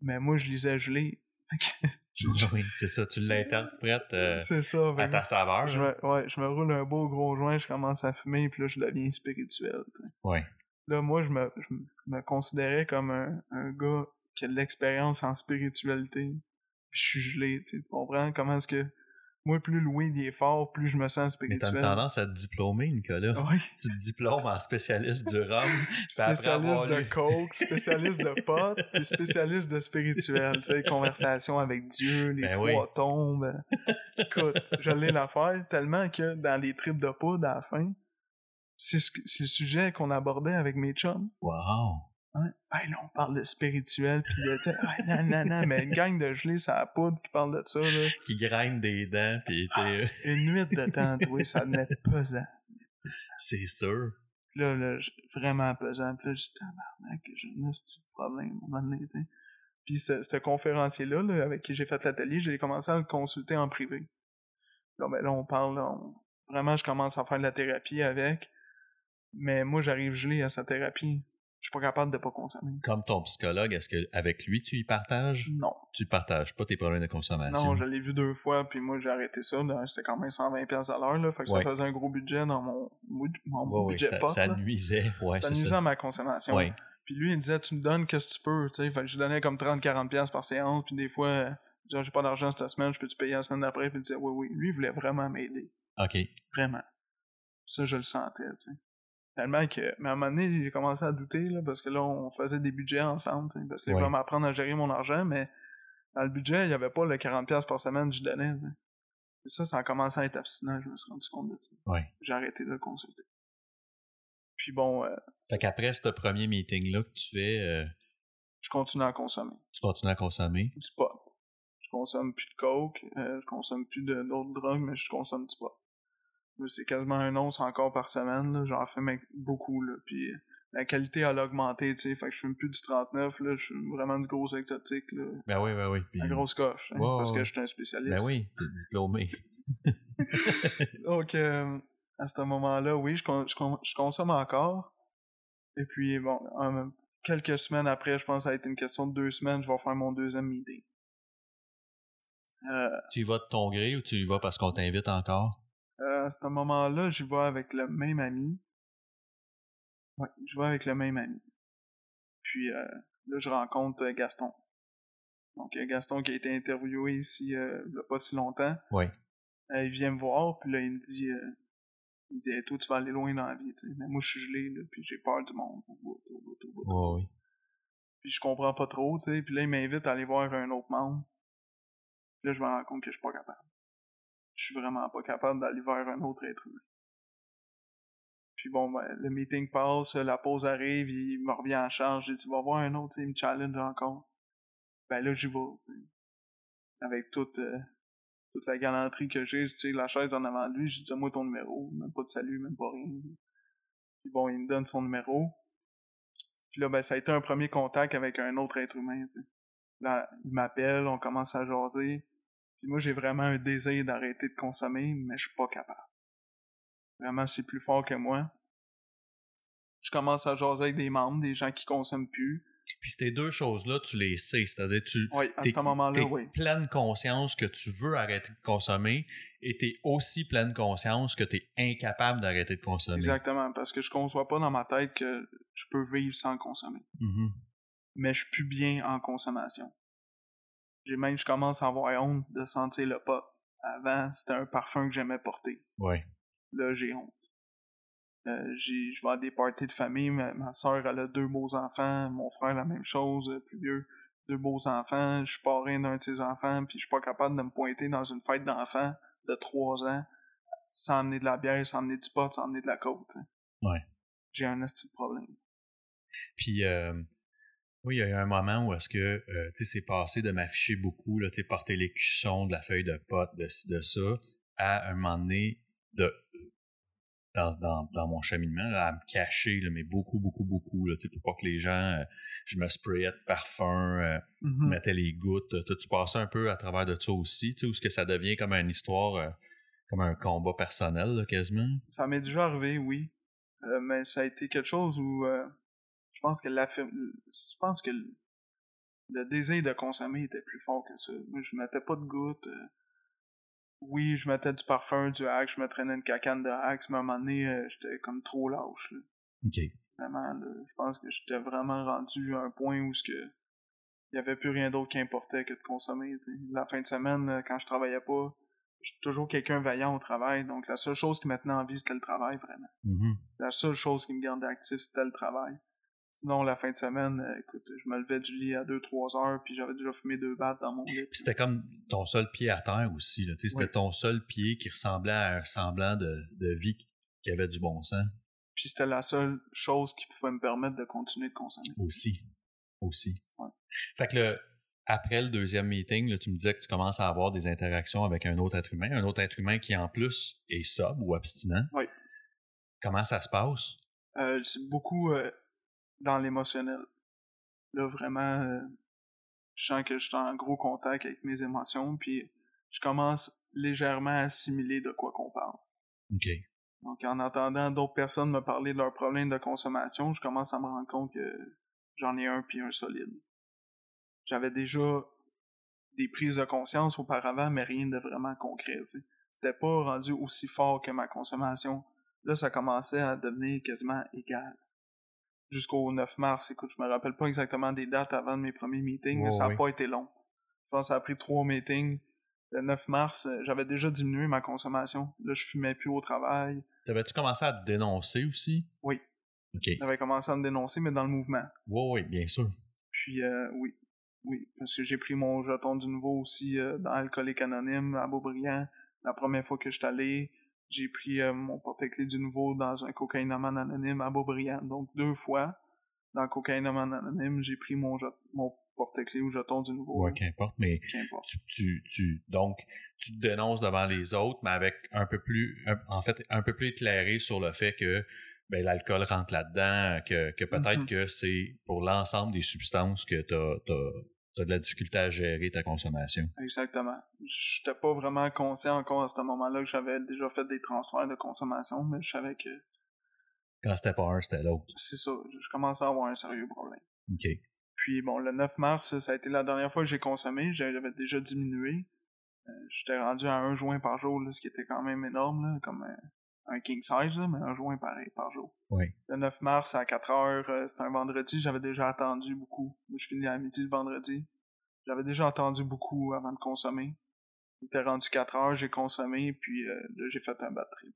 [0.03, 1.21] Mais moi, je lisais gelé.
[2.53, 4.95] oui, c'est ça, tu l'interprètes euh, c'est ça.
[4.99, 5.69] à ta saveur.
[5.69, 5.97] je là.
[6.03, 8.69] me, ouais, je me roule un beau gros joint, je commence à fumer, puis là,
[8.69, 9.85] je deviens spirituel.
[10.23, 10.45] Ouais.
[10.87, 11.75] Là, moi, je me, je
[12.09, 14.05] me- considérais comme un, un gars
[14.35, 16.35] qui a de l'expérience en spiritualité.
[16.91, 18.33] Puis je suis gelé, tu comprends?
[18.33, 18.85] Comment est-ce que...
[19.47, 21.83] Moi, plus le weed il est fort, plus je me sens Mais t'as spirituel.
[21.83, 23.33] tendance à te diplômer, Nicolas.
[23.51, 25.71] Oui, Tu te diplômes en spécialiste du rhum.
[26.11, 30.57] spécialiste de lu- coke, spécialiste de pot, puis spécialiste de spirituel.
[30.61, 32.89] Tu sais, conversation avec Dieu, les Ben trois oui.
[32.95, 33.55] tombes.
[34.19, 37.91] Écoute, je l'ai l'affaire tellement que dans les tripes de poudre à la fin,
[38.77, 41.31] c'est ce que- c'est le sujet qu'on abordait avec mes chums.
[41.41, 42.03] Wow.
[42.35, 42.53] Hein?
[42.71, 45.83] Ben là, on parle de spirituel, puis de, tu sais, ah, nan, nan, nan, mais
[45.83, 48.09] une gang de gelés, ça la poudre qui parle de ça, là.
[48.25, 52.45] Qui graine des dents, puis t'es- Une nuit de temps, oui, ça devenait pesant.
[53.41, 54.13] c'est sûr.
[54.55, 54.99] Là, là,
[55.35, 56.15] vraiment pesant.
[56.17, 59.27] Puis là, j'ai tabarnak, j'ai un petit problème, à un moment donné, tu sais.
[59.85, 63.57] Puis ce, ce conférencier-là, là, avec qui j'ai fait l'atelier, j'ai commencé à le consulter
[63.57, 64.09] en privé.
[64.99, 66.15] Là, ben là, on parle, là, on-
[66.49, 68.51] vraiment, je commence à faire de la thérapie avec.
[69.33, 71.23] Mais moi, j'arrive gelé à sa thérapie.
[71.61, 72.73] Je suis pas capable de pas consommer.
[72.83, 75.51] Comme ton psychologue, est-ce que avec lui tu y partages?
[75.53, 75.75] Non.
[75.93, 77.65] Tu partages pas tes problèmes de consommation?
[77.67, 79.59] Non, je l'ai vu deux fois, puis moi, j'ai arrêté ça.
[79.87, 81.31] C'était quand même 120$ piastres à l'heure, là.
[81.33, 81.63] Fait que Ouais.
[81.63, 83.25] ça faisait un gros budget dans mon, mon
[83.71, 84.57] Ouais, ouais, budget ça, pot, ça là.
[84.57, 85.13] nuisait.
[85.21, 85.79] Ouais, ça nuisait ça.
[85.79, 86.57] à ma consommation.
[87.05, 88.91] Puis lui, il me disait, tu me donnes qu'est-ce que tu peux, tu sais.
[88.91, 91.51] Fait que je donnais comme 30-40$ piastres par séance, puis des fois,
[91.91, 94.03] genre, j'ai pas d'argent cette semaine, je peux te payer la semaine d'après, puis il
[94.03, 94.49] disait, oui, oui.
[94.57, 95.71] Lui, il voulait vraiment m'aider.
[95.99, 96.17] OK.
[96.57, 96.83] Vraiment.
[97.67, 98.79] Ça, je le sentais, tu sais.
[99.41, 102.03] Tellement que, mais à un moment donné, j'ai commencé à douter, là, parce que là,
[102.03, 103.99] on faisait des budgets ensemble, parce qu'il Ouais.
[104.01, 105.49] voulait m'apprendre à gérer mon argent, mais
[106.15, 108.53] dans le budget, il y avait pas le 40$ piastres par semaine que je donnais.
[109.47, 111.71] Et ça, ça a commencé à être abstinent, je me suis rendu compte de ça.
[111.87, 112.05] Ouais.
[112.21, 113.23] J'ai arrêté de le consulter.
[114.57, 115.17] Puis bon, euh,
[115.49, 117.87] Fait qu'après ce premier meeting-là que tu fais, euh,
[118.61, 119.57] je continue à consommer.
[119.73, 120.65] tu continues à consommer?
[120.77, 121.11] du pot.
[121.81, 125.57] Je consomme plus de coke, euh, je consomme plus d'autres drogues, mais je consomme du
[125.59, 125.73] pot.
[126.67, 128.65] C'est quasiment un once encore par semaine, là.
[128.67, 129.95] J'en fume beaucoup, là.
[130.07, 130.37] Puis euh,
[130.73, 132.15] la qualité, elle a augmenté, tu sais.
[132.15, 133.57] Fait que je fume plus du 39, là.
[133.57, 135.25] Je fume vraiment du gros exotique, là.
[135.47, 136.01] Ben oui, ben oui.
[136.11, 138.17] Puis- La grosse coche, hein, parce que je suis un spécialiste.
[138.19, 139.31] Ben oui, t'es diplômé.
[141.05, 141.79] Donc, euh,
[142.19, 144.93] à ce moment-là, oui, je, con- je, con- je consomme encore.
[145.77, 146.39] Et puis, bon,
[147.23, 149.69] quelques semaines après, je pense que ça a été une question de deux semaines, je
[149.69, 150.83] vais faire mon deuxième meeting.
[152.71, 155.60] Euh, Tu y vas de ton gré ou tu y vas parce qu'on t'invite encore?
[156.01, 158.59] Euh, à ce moment-là, j'y vais avec le même ami.
[160.19, 161.41] Ouais, je vais avec le même ami.
[162.43, 162.89] Puis euh,
[163.27, 164.53] là, je rencontre euh, Gaston.
[165.57, 168.77] Donc euh, Gaston qui a été interviewé ici euh, il y a pas si longtemps.
[168.91, 169.07] Oui.
[169.73, 171.57] Euh, il vient me voir, puis là, il me dit euh,
[172.31, 173.95] il me dit Hey, toi, tu vas aller loin dans la vie, tu sais.
[173.99, 175.83] Mais moi, je suis gelé, là, puis j'ai peur du monde.
[175.89, 176.17] Oui,
[176.87, 177.29] oui.
[178.21, 179.43] Puis je comprends pas trop, tu sais.
[179.43, 181.25] Puis là, il m'invite à aller voir un autre membre.
[182.41, 183.59] Puis là, je me rends compte que je suis pas capable.
[184.61, 186.83] Je suis vraiment pas capable d'aller vers un autre être humain.
[188.57, 192.27] Puis bon, ben, le meeting passe, la pause arrive, il me revient en charge.
[192.27, 194.31] J'ai dit, vas voir un autre, il me challenge encore.
[195.09, 195.59] Ben là, j'y vais.
[197.01, 197.79] Avec toute, euh,
[198.53, 201.15] toute la galanterie que j'ai, tu sais, la chaise en avant de lui, j'ai dit,
[201.15, 201.91] moi ton numéro.
[201.93, 203.19] Même pas de salut, même pas rien.
[204.21, 205.49] Puis bon, il me donne son numéro.
[206.71, 209.41] Puis là, ben, ça a été un premier contact avec un autre être humain, tu
[209.41, 209.47] sais.
[210.01, 212.27] Là, il m'appelle, on commence à jaser.
[212.81, 216.01] Puis moi, j'ai vraiment un désir d'arrêter de consommer, mais je suis pas capable.
[217.19, 218.51] Vraiment, c'est plus fort que moi.
[220.01, 222.65] Je commence à jaser avec des membres, des gens qui consomment plus.
[223.03, 224.65] Puis ces deux choses-là, tu les sais.
[224.67, 226.49] C'est-à-dire, tu Oui, à t'es- ce moment-là, t'es oui.
[226.55, 229.27] pleine conscience que tu veux arrêter de consommer
[229.61, 233.19] et t'es aussi pleine conscience que t'es incapable d'arrêter de consommer.
[233.19, 237.05] Exactement, parce que je conçois pas dans ma tête que je peux vivre sans consommer.
[237.21, 237.53] Mhm.
[238.17, 239.93] Mais je suis plus bien en consommation.
[241.11, 243.43] J'ai même, je commence à avoir honte de sentir le pot.
[243.83, 245.83] Avant, c'était un parfum que j'aimais porter.
[245.99, 246.25] Ouais.
[246.73, 247.35] Là, j'ai honte.
[248.47, 250.31] Euh, j'ai, je vais à des parties de famille.
[250.31, 252.31] Ma, ma soeur, elle a deux beaux enfants.
[252.31, 254.07] Mon frère, la même chose, euh, plus vieux.
[254.49, 255.45] Deux beaux enfants.
[255.45, 258.09] Je suis parrain d'un de ses enfants, puis je suis pas capable de me pointer
[258.09, 259.13] dans une fête d'enfants
[259.49, 260.25] de trois ans
[260.93, 263.27] sans amener de la bière, sans amener du pot, sans amener de la côte.
[263.35, 263.47] hein.
[263.83, 264.07] Ouais.
[264.53, 265.57] J'ai un esti de problème.
[266.57, 267.21] Puis, euh,
[268.05, 270.43] oui, il y a eu un moment où est-ce que, euh, tu sais, c'est passé
[270.43, 273.89] de m'afficher beaucoup, là, tu sais, porter l'écusson, de la feuille de pote, de ci,
[273.89, 274.39] de ça,
[274.77, 275.81] à un moment donné,
[276.15, 276.33] de
[277.55, 281.17] dans, dans, dans mon cheminement, là, à me cacher, là, mais beaucoup, beaucoup, beaucoup, là,
[281.33, 281.91] pour pas que les gens,
[282.21, 282.25] euh,
[282.65, 284.89] je me sprayais de parfum, euh, Mhm.
[284.89, 285.75] mettais les gouttes.
[286.01, 288.25] Tu passais un peu à travers de ça aussi, tu sais, où ce que ça
[288.25, 289.51] devient comme une histoire, euh,
[290.09, 291.89] comme un combat personnel, là, quasiment.
[292.07, 293.31] Ça m'est déjà arrivé, oui.
[294.03, 295.45] Mais ça a été quelque chose où
[296.41, 297.11] je pense que l'affirm-
[297.47, 298.11] je pense que
[299.29, 301.33] le, désir de consommer était plus fort que ça.
[301.49, 302.67] Moi, je mettais pas de gouttes.
[302.67, 302.87] euh,
[304.01, 307.19] oui, je mettais du parfum, du Axe, je me traînais une cacane de Axe, mais
[307.19, 309.13] à un moment donné, euh, j'étais comme trop lâche.
[309.13, 309.19] Là.
[309.67, 309.81] OK.
[310.19, 313.53] Vraiment, là, je pense que j'étais vraiment rendu à un point où ce que
[314.33, 316.33] il y avait plus rien d'autre qui importait que de consommer.
[316.71, 318.57] La fin de semaine, euh, quand je travaillais pas,
[319.03, 320.65] j'étais toujours quelqu'un vaillant au travail.
[320.65, 322.89] Donc la seule chose qui me tenait en vie, c'était le travail, vraiment.
[323.05, 323.37] Mhm.
[323.59, 325.79] La seule chose qui me gardait actif, c'était le travail.
[326.33, 329.63] Sinon, la fin de semaine, euh, écoute, je me levais du lit à 2-3 heures,
[329.65, 331.15] puis j'avais déjà fumé deux battes dans mon lit.
[331.25, 333.93] Puis c'était comme ton seul pied à terre aussi, là, tu sais, c'était Oui.
[333.93, 336.97] ton seul pied qui ressemblait à un semblant de, de vie
[337.43, 338.25] qui avait du bon sens
[338.75, 341.89] Puis c'était la seule chose qui pouvait me permettre de continuer de consommer.
[341.99, 342.41] aussi.
[343.01, 343.35] Aussi.
[343.59, 343.69] Ouais.
[344.17, 344.59] Fait que le,
[345.07, 348.23] après le deuxième meeting, là, tu me disais que tu commences à avoir des interactions
[348.25, 351.35] avec un autre être humain, un autre être humain qui en plus est sobre ou
[351.35, 351.85] abstinent.
[351.93, 352.05] Oui.
[353.03, 353.95] Comment ça se passe?
[354.37, 355.51] Euh, c'est beaucoup euh,
[356.21, 357.01] dans l'émotionnel.
[357.93, 358.81] Là, vraiment, euh,
[359.75, 362.51] je sens que je suis en gros contact avec mes émotions, puis
[362.91, 365.77] je commence légèrement à assimiler de quoi qu'on parle.
[366.35, 366.49] OK.
[367.03, 370.79] Donc, en entendant d'autres personnes me parler de leurs problèmes de consommation, je commence à
[370.79, 371.77] me rendre compte que
[372.17, 373.33] j'en ai un puis un solide.
[374.45, 375.25] J'avais déjà
[376.17, 379.01] des prises de conscience auparavant, mais rien de vraiment concret.
[379.51, 382.05] C'était pas rendu aussi fort que ma consommation.
[382.45, 384.77] Là, ça commençait à devenir quasiment égal.
[385.71, 389.03] Jusqu'au 9 mars, écoute, je me rappelle pas exactement des dates avant de mes premiers
[389.03, 389.77] meetings, mais ça a ouais.
[389.77, 390.27] pas été long.
[390.85, 392.19] Je pense que ça a pris trois meetings.
[392.73, 395.29] Le 9 mars, euh, j'avais déjà diminué ma consommation.
[395.45, 396.83] Là, je fumais plus au travail.
[397.07, 398.85] T'avais-tu commencé à te dénoncer aussi?
[399.03, 399.21] Oui.
[399.75, 399.89] OK.
[399.99, 401.63] J'avais commencé à me dénoncer, mais dans le mouvement.
[401.87, 402.69] Oui, oui, bien sûr.
[403.13, 403.95] Puis, euh, oui.
[404.45, 408.27] Oui, parce que j'ai pris mon jeton du nouveau aussi euh, dans Alcoolique Anonyme à
[408.27, 408.87] Beaubriand.
[409.23, 410.51] La première fois que je suis allé,
[410.91, 414.83] j'ai pris euh, mon porte-clés du nouveau dans un cocaïnomane anonyme à Beaubriand.
[414.83, 415.77] Donc, deux fois,
[416.35, 418.19] dans cocaïnomane anonyme, j'ai pris mon,
[418.55, 420.25] mon porte-clés ou jeton du nouveau.
[420.25, 421.45] Ouais, qu'importe, mais Qu'importe.
[421.47, 422.77] tu, tu, tu, donc,
[423.19, 426.63] tu te dénonces devant les autres, mais avec un peu plus, un- en fait, un
[426.63, 428.25] peu plus éclairé sur le fait que
[428.69, 431.07] ben, l'alcool rentre là-dedans, que, que peut-être Mhm.
[431.07, 433.77] que c'est pour l'ensemble des substances que tu as,
[434.65, 436.49] de la difficulté à gérer ta consommation.
[436.63, 437.17] Exactement.
[437.45, 441.35] J'étais pas vraiment conscient encore à ce moment-là que j'avais déjà fait des transferts de
[441.35, 442.71] consommation, mais je savais que
[443.83, 444.85] Quand c'était pas un, c'était l'autre.
[444.97, 445.33] c'est ça.
[445.61, 447.01] Je commençais à avoir un sérieux problème.
[447.33, 447.47] OK.
[447.97, 450.73] Puis bon, le 9 mars, ça a été la dernière fois que j'ai consommé.
[450.73, 452.07] J'avais déjà diminué.
[452.69, 455.75] Euh, J'étais rendu à un joint par jour, là, ce qui était quand même énorme,
[455.75, 456.17] là, comme un,
[456.73, 458.75] un king size, là, mais un joint pareil par jour.
[458.91, 459.07] Oui.
[459.29, 462.97] Le 9 mars à 4 heures, euh, c'était un vendredi, j'avais déjà attendu beaucoup.
[463.09, 464.47] Moi, je finis à midi le vendredi.
[465.07, 467.17] J'avais déjà attendu beaucoup avant de consommer.
[467.83, 471.13] Il était rendu 4 heures, j'ai consommé, puis euh, là, j'ai fait un batterie.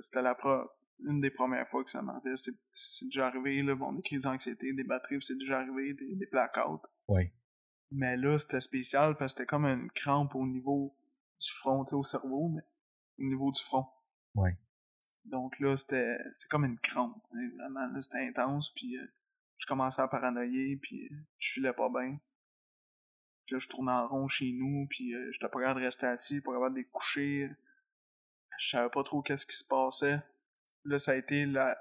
[0.00, 0.68] C'était la pro-
[1.04, 2.36] une des premières fois que ça m'arrivait.
[2.36, 6.14] C'est c'est déjà arrivé, là, bon, des crises d'anxiété, des batteries, c'est déjà arrivé, des,
[6.16, 6.80] des blackouts.
[7.08, 7.30] Oui.
[7.90, 10.96] Mais là, c'était spécial parce que c'était comme une crampe au niveau
[11.40, 12.62] du front, tu sais, au cerveau, mais
[13.18, 13.86] au niveau du front.
[14.34, 14.56] Ouais.
[15.24, 17.22] Donc là, c'était c'était comme une crampe.
[17.32, 19.06] sais, Vraiment, là, c'était intense, puis euh,
[19.58, 22.18] je commençais à paranoïer, puis euh, je filais pas bien.
[23.46, 26.06] Puis là, je tournais en rond chez nous, puis euh, j'étais pas capable de rester
[26.06, 27.50] assis, pas capable de découcher.
[28.58, 30.22] Je savais pas trop qu'est-ce qui se passait.
[30.84, 31.76] Là, ça a été la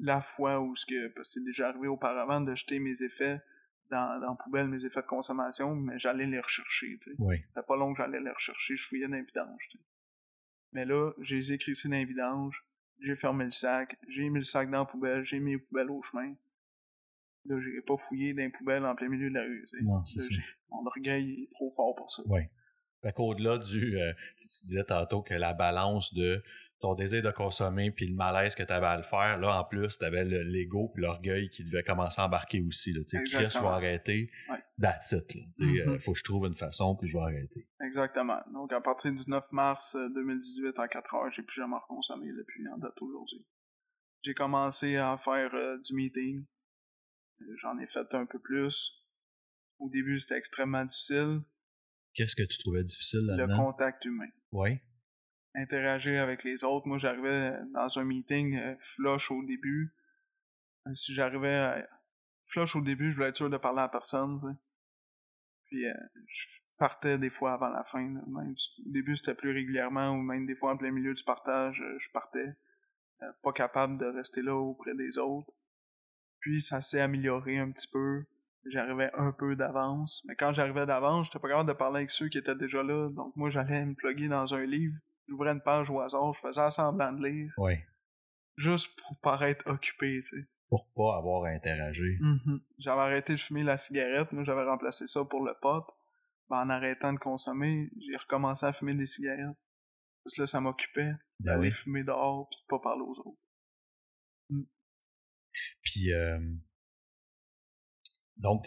[0.00, 3.40] la fois où ce que parce que c'est déjà arrivé auparavant de jeter mes effets
[3.90, 7.16] dans, dans la poubelle, mes effets de consommation, mais j'allais les rechercher, tu sais.
[7.18, 7.36] Oui.
[7.48, 9.68] C'était pas long que j'allais les rechercher, je fouillais dans les vidanges.
[9.70, 9.84] tu sais.
[10.74, 12.64] Mais là, j'ai les écrissés dans les vidanges,
[13.00, 15.90] j'ai fermé le sac, j'ai mis le sac dans la poubelle, j'ai mis les poubelles
[15.90, 16.34] au chemin.
[17.46, 19.64] Là, j'ai pas fouillé dans les poubelles en plein milieu de la rue.
[19.82, 20.34] Non, c'est ça.
[20.70, 22.22] Mon orgueil est trop fort pour ça.
[22.26, 22.40] Oui.
[23.02, 23.98] Fait qu'au-delà du.
[23.98, 26.42] euh, tu disais tantôt que la balance de
[26.80, 29.64] ton désir de consommer puis le malaise que tu avais à le faire, là, en
[29.64, 32.92] plus, tu avais l'ego puis l'orgueil qui devait commencer à embarquer aussi.
[32.92, 34.30] Là, tu sais, je vais arrêter.
[34.50, 34.58] Ouais.
[34.80, 35.34] That's it.
[35.34, 35.88] Là, tu sais, Mhm.
[35.94, 37.68] euh, faut que je trouve une façon puis je vais arrêter.
[37.80, 38.40] Exactement.
[38.52, 42.26] Donc, à partir du 9 mars euh, 2018 à 4 heures, j'ai plus jamais reconsommé
[42.32, 43.46] depuis en date aujourd'hui.
[44.22, 46.44] J'ai commencé à faire euh, du meeting.
[47.42, 48.92] Euh, J'en ai fait un peu plus.
[49.78, 51.40] Au début, c'était extrêmement difficile.
[52.14, 53.56] Qu'est-ce que tu trouvais difficile Le là-dedans?
[53.72, 54.28] contact humain.
[54.52, 54.78] Oui.
[55.54, 56.86] Interagir avec les autres.
[56.88, 59.94] Moi, j'arrivais dans un meeting euh, flush au début.
[60.88, 61.88] Euh, Si j'arrivais à...
[62.46, 64.38] flush au début, je voulais être sûr de parler à personne.
[64.40, 64.54] tu sais.
[65.66, 65.94] Puis euh,
[66.28, 66.44] je
[66.78, 68.02] partais des fois avant la fin.
[68.02, 68.54] Même,
[68.86, 71.98] au début, c'était plus régulièrement, ou même des fois en plein milieu du partage, euh,
[71.98, 72.56] je partais.
[73.22, 75.52] Euh, pas capable de rester là auprès des autres.
[76.40, 78.24] Puis ça s'est amélioré un petit peu.
[78.66, 80.22] J'arrivais un peu d'avance.
[80.26, 83.08] Mais quand j'arrivais d'avance, j'étais pas capable de parler avec ceux qui étaient déjà là.
[83.10, 84.96] Donc moi, j'allais me plugger dans un livre.
[85.28, 87.52] J'ouvrais une page au hasard, je faisais semblant de lire.
[87.56, 87.74] Oui.
[88.56, 90.48] Juste pour paraître occupé, tu sais.
[90.74, 92.18] Pour pas avoir à interagir.
[92.20, 92.60] Mm-hmm.
[92.78, 95.84] J'avais arrêté de fumer la cigarette, moi j'avais remplacé ça pour le pot.
[96.50, 99.56] Ben, en arrêtant de consommer, j'ai recommencé à fumer des cigarettes.
[100.24, 101.72] Parce que là, ça m'occupait Ben d'aller oui.
[101.72, 103.38] fumer dehors puis de pas parler aux autres.
[105.82, 106.40] Puis, euh,
[108.36, 108.66] donc,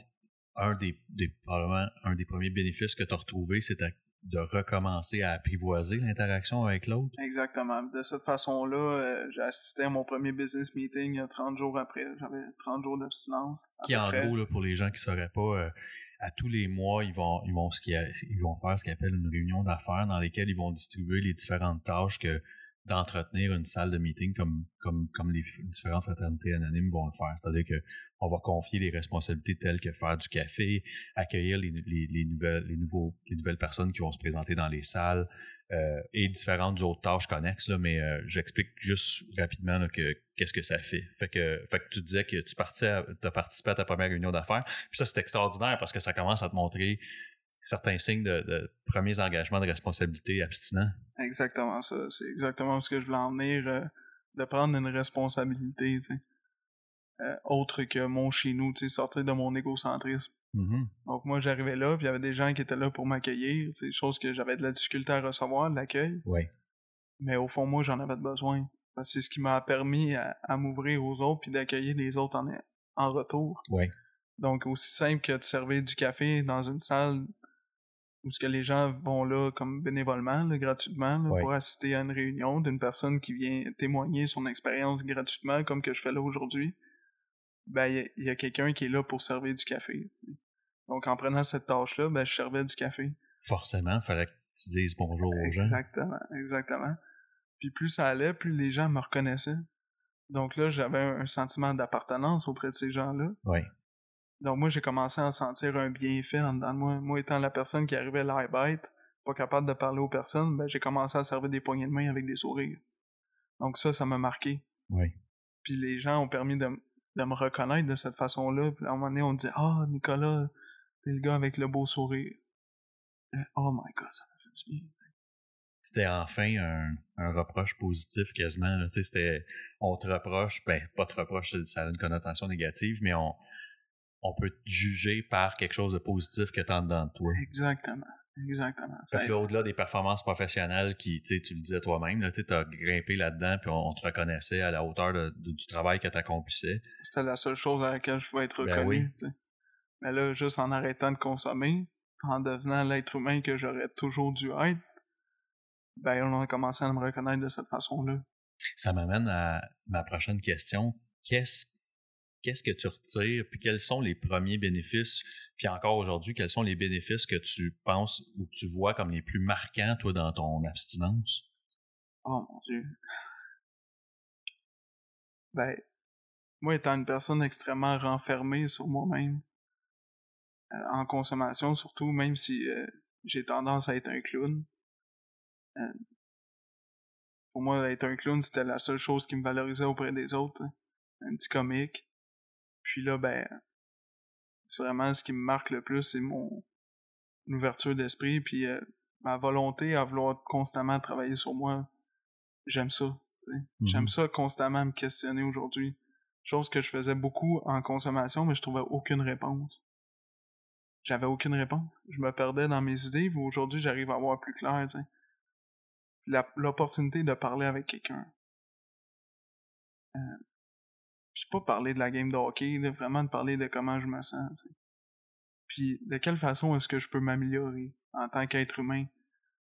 [0.56, 3.92] un des, des, probablement, un des premiers bénéfices que tu as retrouvé, c'était
[4.24, 7.14] de recommencer à apprivoiser l'interaction avec l'autre?
[7.20, 7.84] Exactement.
[7.84, 12.06] De cette façon-là, euh, j'ai assisté à mon premier business meeting euh, 30 jours après.
[12.20, 13.70] J'avais 30 jours d'abstinence.
[13.86, 14.28] Qui, en près.
[14.28, 15.70] gros, là, pour les gens qui ne sauraient pas, euh,
[16.20, 19.16] à tous les mois, ils vont, ils vont, ce ils vont faire ce qu'ils appellent
[19.16, 22.42] une réunion d'affaires dans lesquelles ils vont distribuer les différentes tâches que
[22.88, 27.34] d'entretenir une salle de meeting comme, comme, comme les différentes fraternités anonymes vont le faire.
[27.36, 27.84] C'est-à-dire que
[28.20, 30.84] on va confier les responsabilités telles que faire du café,
[31.16, 34.68] accueillir les, les, les nouvelles, les, nouveaux, les nouvelles personnes qui vont se présenter dans
[34.68, 35.28] les salles
[35.72, 37.68] euh, et différentes autres tâches connexes.
[37.68, 41.04] Là, mais euh, j'explique juste rapidement que qu'est-ce que ça fait.
[41.20, 44.32] Fait que, fait que tu disais que tu partais, as participé à ta première réunion
[44.32, 44.64] d'affaires.
[44.66, 47.00] Puis ça, c'est extraordinaire parce que ça commence à te montrer
[47.68, 50.90] certains signes de, de premiers engagements de responsabilité abstinents.
[51.20, 52.08] Exactement ça.
[52.10, 53.68] C'est exactement ce que je voulais en venir.
[53.68, 53.82] euh,
[54.38, 56.00] de prendre une responsabilité.
[57.20, 60.32] Euh, autre que mon chez nous, sortir de mon égocentrisme.
[60.54, 60.88] Mhm.
[61.08, 63.74] Donc moi, j'arrivais là, puis il y avait des gens qui étaient là pour m'accueillir,
[63.92, 66.22] chose que j'avais de la difficulté à recevoir, de l'accueil.
[66.26, 66.42] Oui.
[67.20, 68.70] Mais au fond, moi, j'en avais besoin.
[68.94, 72.16] Parce que c'est ce qui m'a permis à, à m'ouvrir aux autres puis d'accueillir les
[72.18, 72.48] autres en,
[72.96, 73.62] en retour.
[73.70, 73.86] Oui.
[74.38, 77.26] Donc, aussi simple que de servir du café dans une salle
[78.28, 82.02] où ce que les gens vont là comme bénévolement, là, gratuitement, là, pour assister à
[82.02, 86.22] une réunion d'une personne qui vient témoigner son expérience gratuitement, comme que je fais là
[86.22, 86.76] aujourd'hui.
[87.68, 90.12] Ben, il y a- quelqu'un qui est là pour servir du café.
[90.90, 93.12] Donc, en prenant cette tâche-là, ben, je servais du café.
[93.46, 95.62] Forcément, il fallait que tu dises bonjour aux gens.
[95.62, 96.96] Exactement, exactement.
[97.60, 99.58] Puis plus ça allait, plus les gens me reconnaissaient.
[100.30, 103.30] Donc là, j'avais un sentiment d'appartenance auprès de ces gens-là.
[103.46, 103.60] Oui.
[104.42, 107.02] Donc moi, j'ai commencé à sentir un bienfait en dedans de moi.
[107.02, 108.82] Moi étant la personne qui arrivait live bite,
[109.26, 112.10] pas capable de parler aux personnes, ben j'ai commencé à servir des poignées de main
[112.10, 112.78] avec des sourires.
[113.60, 114.62] Donc ça, ça m'a marqué.
[114.90, 115.12] Oui.
[115.64, 116.70] Puis les gens ont permis de,
[117.16, 118.72] de me reconnaître de cette façon-là.
[118.72, 120.50] Puis à un moment donné, on dit Ah, Nicolas,
[121.04, 122.34] t'es le gars avec le beau sourire.
[123.34, 124.88] Euh, Oh my god, ça m'a fait du bien.
[125.82, 128.88] C'était enfin un, un reproche positif quasiment.
[128.92, 129.46] c'était
[129.80, 133.34] on te reproche, ben pas te reproche, ça a une connotation négative, mais on,
[134.30, 137.32] on peut te juger par quelque chose de positif que tu as dedans de toi.
[137.42, 138.06] Exactement.
[138.50, 138.98] Exactement.
[139.10, 143.72] Fait au-delà des performances professionnelles qui, tu le disais toi-même, tu as grimpé là-dedans, puis
[143.72, 146.82] on, on te reconnaissait à la hauteur de- de- du travail que tu accomplissais.
[147.02, 148.88] C'était la seule chose à laquelle je pouvais être Ben reconnu.
[149.06, 149.12] oui.
[149.18, 149.32] tu sais.
[150.02, 151.88] Mais là, juste en arrêtant de consommer,
[152.22, 154.80] en devenant l'être humain que j'aurais toujours dû être,
[155.96, 158.20] ben on a commencé à me reconnaître de cette façon-là.
[158.76, 160.94] Ça m'amène à ma prochaine question.
[161.24, 161.66] Qu'est-ce
[162.42, 165.24] qu'est-ce que tu retires, puis quels sont les premiers bénéfices,
[165.58, 169.12] puis encore aujourd'hui, quels sont les bénéfices que tu penses ou que tu vois comme
[169.12, 171.44] les plus marquants, toi, dans ton abstinence?
[172.24, 172.84] Oh mon dieu.
[175.54, 175.76] Ben,
[176.62, 179.42] moi étant une personne extrêmement renfermée sur moi-même,
[180.74, 182.86] euh, en consommation surtout, même si euh,
[183.24, 184.64] j'ai tendance à être un clown,
[185.78, 185.94] euh,
[187.54, 190.62] pour moi, être un clown, c'était la seule chose qui me valorisait auprès des autres.
[190.62, 190.72] hein.
[191.22, 192.07] Un petit comique.
[192.94, 193.48] Puis là, ben,
[194.66, 196.64] c'est vraiment ce qui me marque le plus, c'est mon
[197.48, 198.80] ouverture d'esprit, puis euh,
[199.22, 201.90] ma volonté à vouloir constamment travailler sur moi.
[202.66, 203.06] J'aime ça.
[203.46, 203.52] sais.
[203.88, 205.96] J'aime ça constamment me questionner aujourd'hui.
[206.44, 209.84] Chose que je faisais beaucoup en consommation, mais je trouvais aucune réponse.
[211.04, 211.90] J'avais aucune réponse.
[212.10, 214.88] Je me perdais dans mes idées, puis aujourd'hui, j'arrive à voir plus clair.
[216.26, 218.26] La- L'opportunité de parler avec quelqu'un.
[220.16, 220.20] Euh,
[221.38, 224.08] puis pas parler de la game de hockey, là, vraiment de parler de comment je
[224.08, 224.64] me sens.
[225.68, 229.06] Puis de quelle façon est-ce que je peux m'améliorer en tant qu'être humain?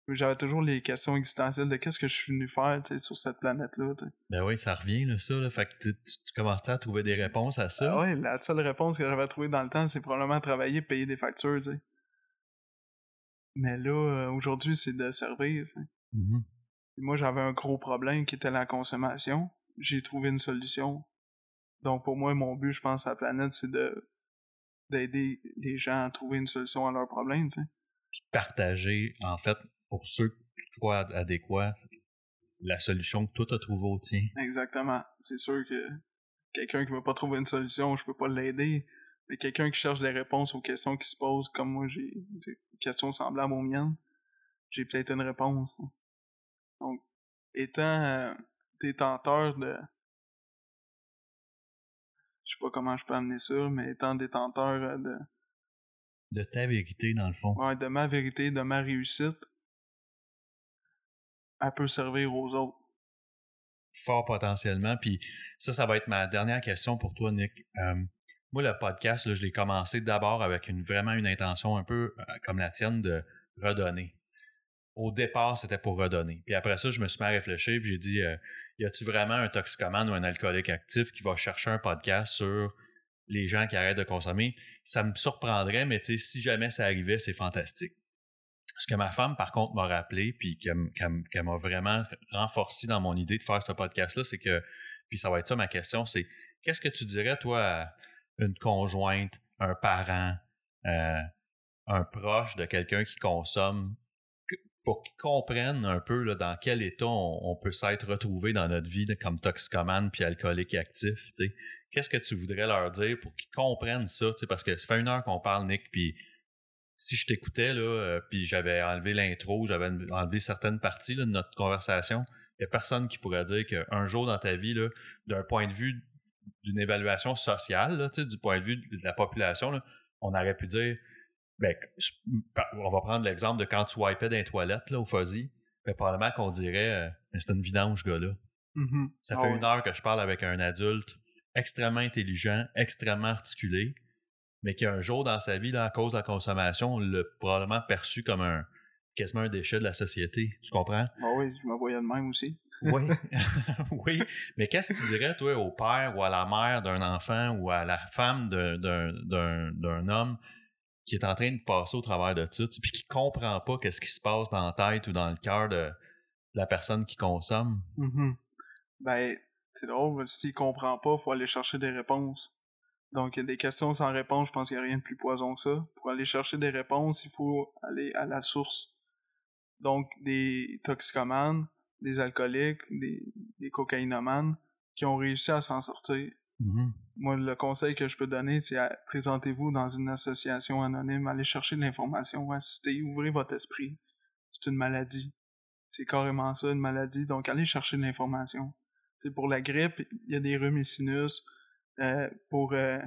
[0.09, 3.93] J'avais toujours les questions existentielles de qu'est-ce que je suis venu faire sur cette planète-là.
[4.30, 5.36] Ben oui, ça revient, là, ça.
[5.36, 5.49] Là.
[5.49, 7.93] Fait que tu, tu commençais à trouver des réponses à ça?
[7.93, 11.05] Ah ouais, la seule réponse que j'avais trouvée dans le temps, c'est probablement travailler, payer
[11.05, 11.61] des factures.
[13.55, 15.66] Mais là, euh, aujourd'hui, c'est de servir.
[16.11, 16.43] Mhm.
[16.95, 19.49] Puis Moi, j'avais un gros problème qui était la consommation.
[19.78, 21.05] J'ai trouvé une solution.
[21.84, 24.10] Donc, pour moi, mon but, je pense, à la planète, c'est de
[24.90, 27.68] d'aider les gens à trouver une solution à leurs problèmes, tu sais.
[28.12, 29.58] Puis partager, en fait,
[29.90, 31.74] pour ceux que tu crois adéquats,
[32.60, 34.22] la solution que toi t'as trouvée au tien.
[34.38, 35.02] Exactement.
[35.20, 35.90] C'est sûr que
[36.54, 38.86] quelqu'un qui va pas trouver une solution, je peux pas l'aider.
[39.28, 42.12] Mais quelqu'un qui cherche des réponses aux questions qui se posent, comme moi j'ai
[42.46, 43.96] des questions semblables aux miennes,
[44.70, 45.82] j'ai peut-être une réponse.
[46.80, 47.02] Donc,
[47.56, 48.34] étant euh,
[48.82, 49.76] détenteur de
[52.54, 55.18] sais pas comment je peux amener ça, mais étant détenteur euh, de
[56.34, 57.54] de ta vérité dans le fond.
[57.58, 59.38] Ouais, de ma vérité, de ma réussite,
[61.62, 62.78] elle peut servir aux autres.
[63.93, 64.97] Fort potentiellement.
[64.97, 65.20] Puis
[65.60, 67.51] ça, ça va être ma dernière question pour toi, Nick.
[67.78, 68.04] Euh,
[68.51, 72.14] moi, le podcast, là, je l'ai commencé d'abord avec une, vraiment une intention un peu
[72.18, 73.24] euh, comme la tienne de
[73.62, 74.16] redonner.
[74.95, 76.41] Au départ, c'était pour redonner.
[76.45, 78.36] Puis après ça, je me suis mis à réfléchir, puis j'ai dit, euh,
[78.80, 82.74] y a-tu vraiment un toxicomane ou un alcoolique actif qui va chercher un podcast sur
[83.28, 84.56] les gens qui arrêtent de consommer?
[84.84, 87.94] Ça me surprendrait, mais si jamais ça arrivait, c'est fantastique.
[88.78, 93.16] Ce que ma femme, par contre, m'a rappelé, puis qu'elle m'a vraiment renforcé dans mon
[93.16, 94.64] idée de faire ce podcast-là, c'est que,
[95.10, 96.28] puis ça va être ça ma question, c'est
[96.64, 97.96] qu'est-ce que tu dirais, toi, à
[98.40, 100.36] une conjointe, un parent,
[100.86, 101.22] euh,
[101.88, 103.96] un proche de quelqu'un qui consomme,
[104.84, 108.90] pour qu'ils comprennent un peu là, dans quel état on, peut s'être retrouvé dans notre
[108.90, 111.32] vie comme toxicomane puis alcoolique actif.
[111.92, 115.08] Qu'est-ce que tu voudrais leur dire pour qu'ils comprennent ça, parce que ça fait une
[115.08, 116.16] heure qu'on parle, Nick, puis
[116.98, 121.52] si je t'écoutais, là, euh, puis j'avais enlevé l'intro, j'avais enlevé certaines parties de notre
[121.56, 122.26] conversation,
[122.60, 124.76] il n'y a personne qui pourrait dire qu'un jour dans ta vie,
[125.28, 126.04] d'un point de vue
[126.64, 129.82] d'une évaluation sociale, là, du point de vue de la population,
[130.22, 130.98] on aurait pu dire,
[131.64, 135.51] ben, on va prendre l'exemple de quand tu wipais dans les toilettes là, au fuzzy,
[135.86, 138.34] ben, probablement qu'on dirait, euh, c'est une vidange, gars-là.
[138.76, 139.09] Mm-hmm.
[139.22, 141.16] Ça Ah fait une heure que je parle avec un adulte
[141.55, 143.95] extrêmement intelligent, extrêmement articulé,
[144.64, 147.82] mais qui un jour dans sa vie, là, à cause de la consommation, l'a probablement
[147.88, 148.66] perçu comme un
[149.16, 150.57] quasiment un déchet de la société.
[150.64, 151.07] Tu comprends?
[151.22, 152.57] Ah oui, je me voyais de même aussi.
[152.82, 153.03] Oui.
[153.91, 154.24] oui.
[154.57, 157.70] Mais qu'est-ce que tu dirais, toi, au père ou à la mère d'un enfant ou
[157.70, 160.38] à la femme d'un homme
[161.06, 164.01] qui est en train de passer au travers de sais, puis qui comprend pas qu'est-ce
[164.01, 165.91] qui se passe dans la tête ou dans le cœur de
[166.54, 167.82] la personne qui consomme?
[167.97, 168.36] Mhm.
[168.99, 169.38] Ben,
[169.74, 172.56] c'est drôle, s'il comprend pas, faut aller chercher des réponses.
[173.12, 175.04] Donc, il y a des questions sans réponse, je pense qu'il n'y a rien de
[175.04, 175.82] plus poison que ça.
[175.95, 178.93] Pour aller chercher des réponses, il faut aller à la source.
[179.80, 181.68] Donc, des toxicomanes,
[182.01, 184.56] des alcooliques, des cocaïnomanes
[184.95, 186.32] qui ont réussi à s'en sortir.
[186.60, 186.93] Mhm.
[187.16, 188.78] Moi, le conseil que je peux donner, c'est
[189.08, 193.97] présentez-vous dans une association anonyme, allez chercher de l'information, assistez, ouvrez votre esprit.
[194.51, 195.34] C'est une maladie.
[195.91, 197.26] C'est carrément ça, une maladie.
[197.26, 198.74] Donc, allez chercher de l'information.
[199.22, 201.45] Tu sais, pour la grippe, il y a des rhumes et sinus.
[201.99, 202.99] Euh, pour euh,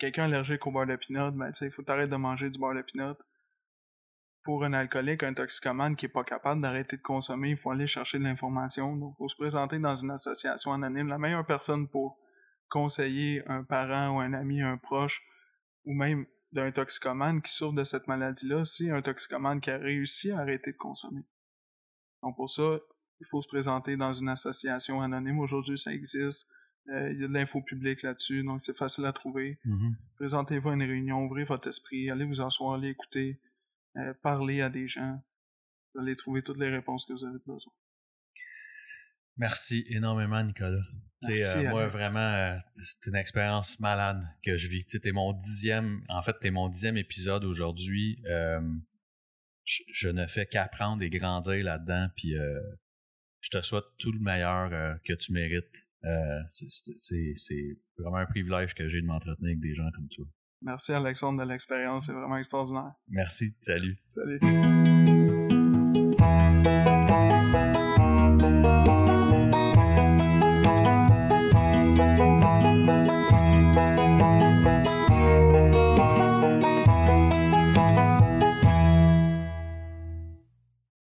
[0.00, 2.82] quelqu'un allergique au beurre de pinot, ben, il faut t'arrêter de manger du beurre de
[2.82, 3.14] pinot.
[4.42, 7.86] Pour un alcoolique, un toxicomane qui est pas capable d'arrêter de consommer, il faut aller
[7.86, 8.96] chercher de l'information.
[8.96, 11.08] Donc, il faut se présenter dans une association anonyme.
[11.08, 12.18] La meilleure personne pour
[12.74, 15.22] conseiller un parent ou un ami, un proche,
[15.84, 20.32] ou même d'un toxicomane qui souffre de cette maladie-là, c'est un toxicomane qui a réussi
[20.32, 21.22] à arrêter de consommer.
[22.22, 22.80] Donc pour ça,
[23.20, 25.38] il faut se présenter dans une association anonyme.
[25.38, 26.50] Aujourd'hui, ça existe.
[26.88, 29.60] Euh, il y a de l'info publique là-dessus, donc c'est facile à trouver.
[29.64, 29.96] Mhm.
[30.16, 33.40] Présentez-vous à une réunion, ouvrez votre esprit, allez vous asseoir, allez écouter,
[33.96, 35.22] euh, parler à des gens.
[35.94, 37.72] Vous allez trouver toutes les réponses que vous avez besoin.
[39.36, 40.82] Merci énormément, Nicolas.
[41.24, 44.84] Tu Merci, euh, moi, vraiment, euh, c'est une expérience malade que je vis.
[44.84, 48.22] Tu sais, t'es mon dixième, en fait, t'es mon dixième épisode aujourd'hui.
[48.26, 48.60] Euh,
[49.64, 52.34] je, je ne fais qu'apprendre et grandir là-dedans, puis
[53.40, 55.64] je te souhaite tout le meilleur que tu mérites.
[56.46, 60.26] C'est vraiment un privilège que j'ai de m'entretenir avec des gens comme toi.
[60.62, 62.92] Merci Alexandre de l'expérience, c'est vraiment extraordinaire.
[63.08, 63.98] Merci, salut.
[64.14, 64.40] Salut.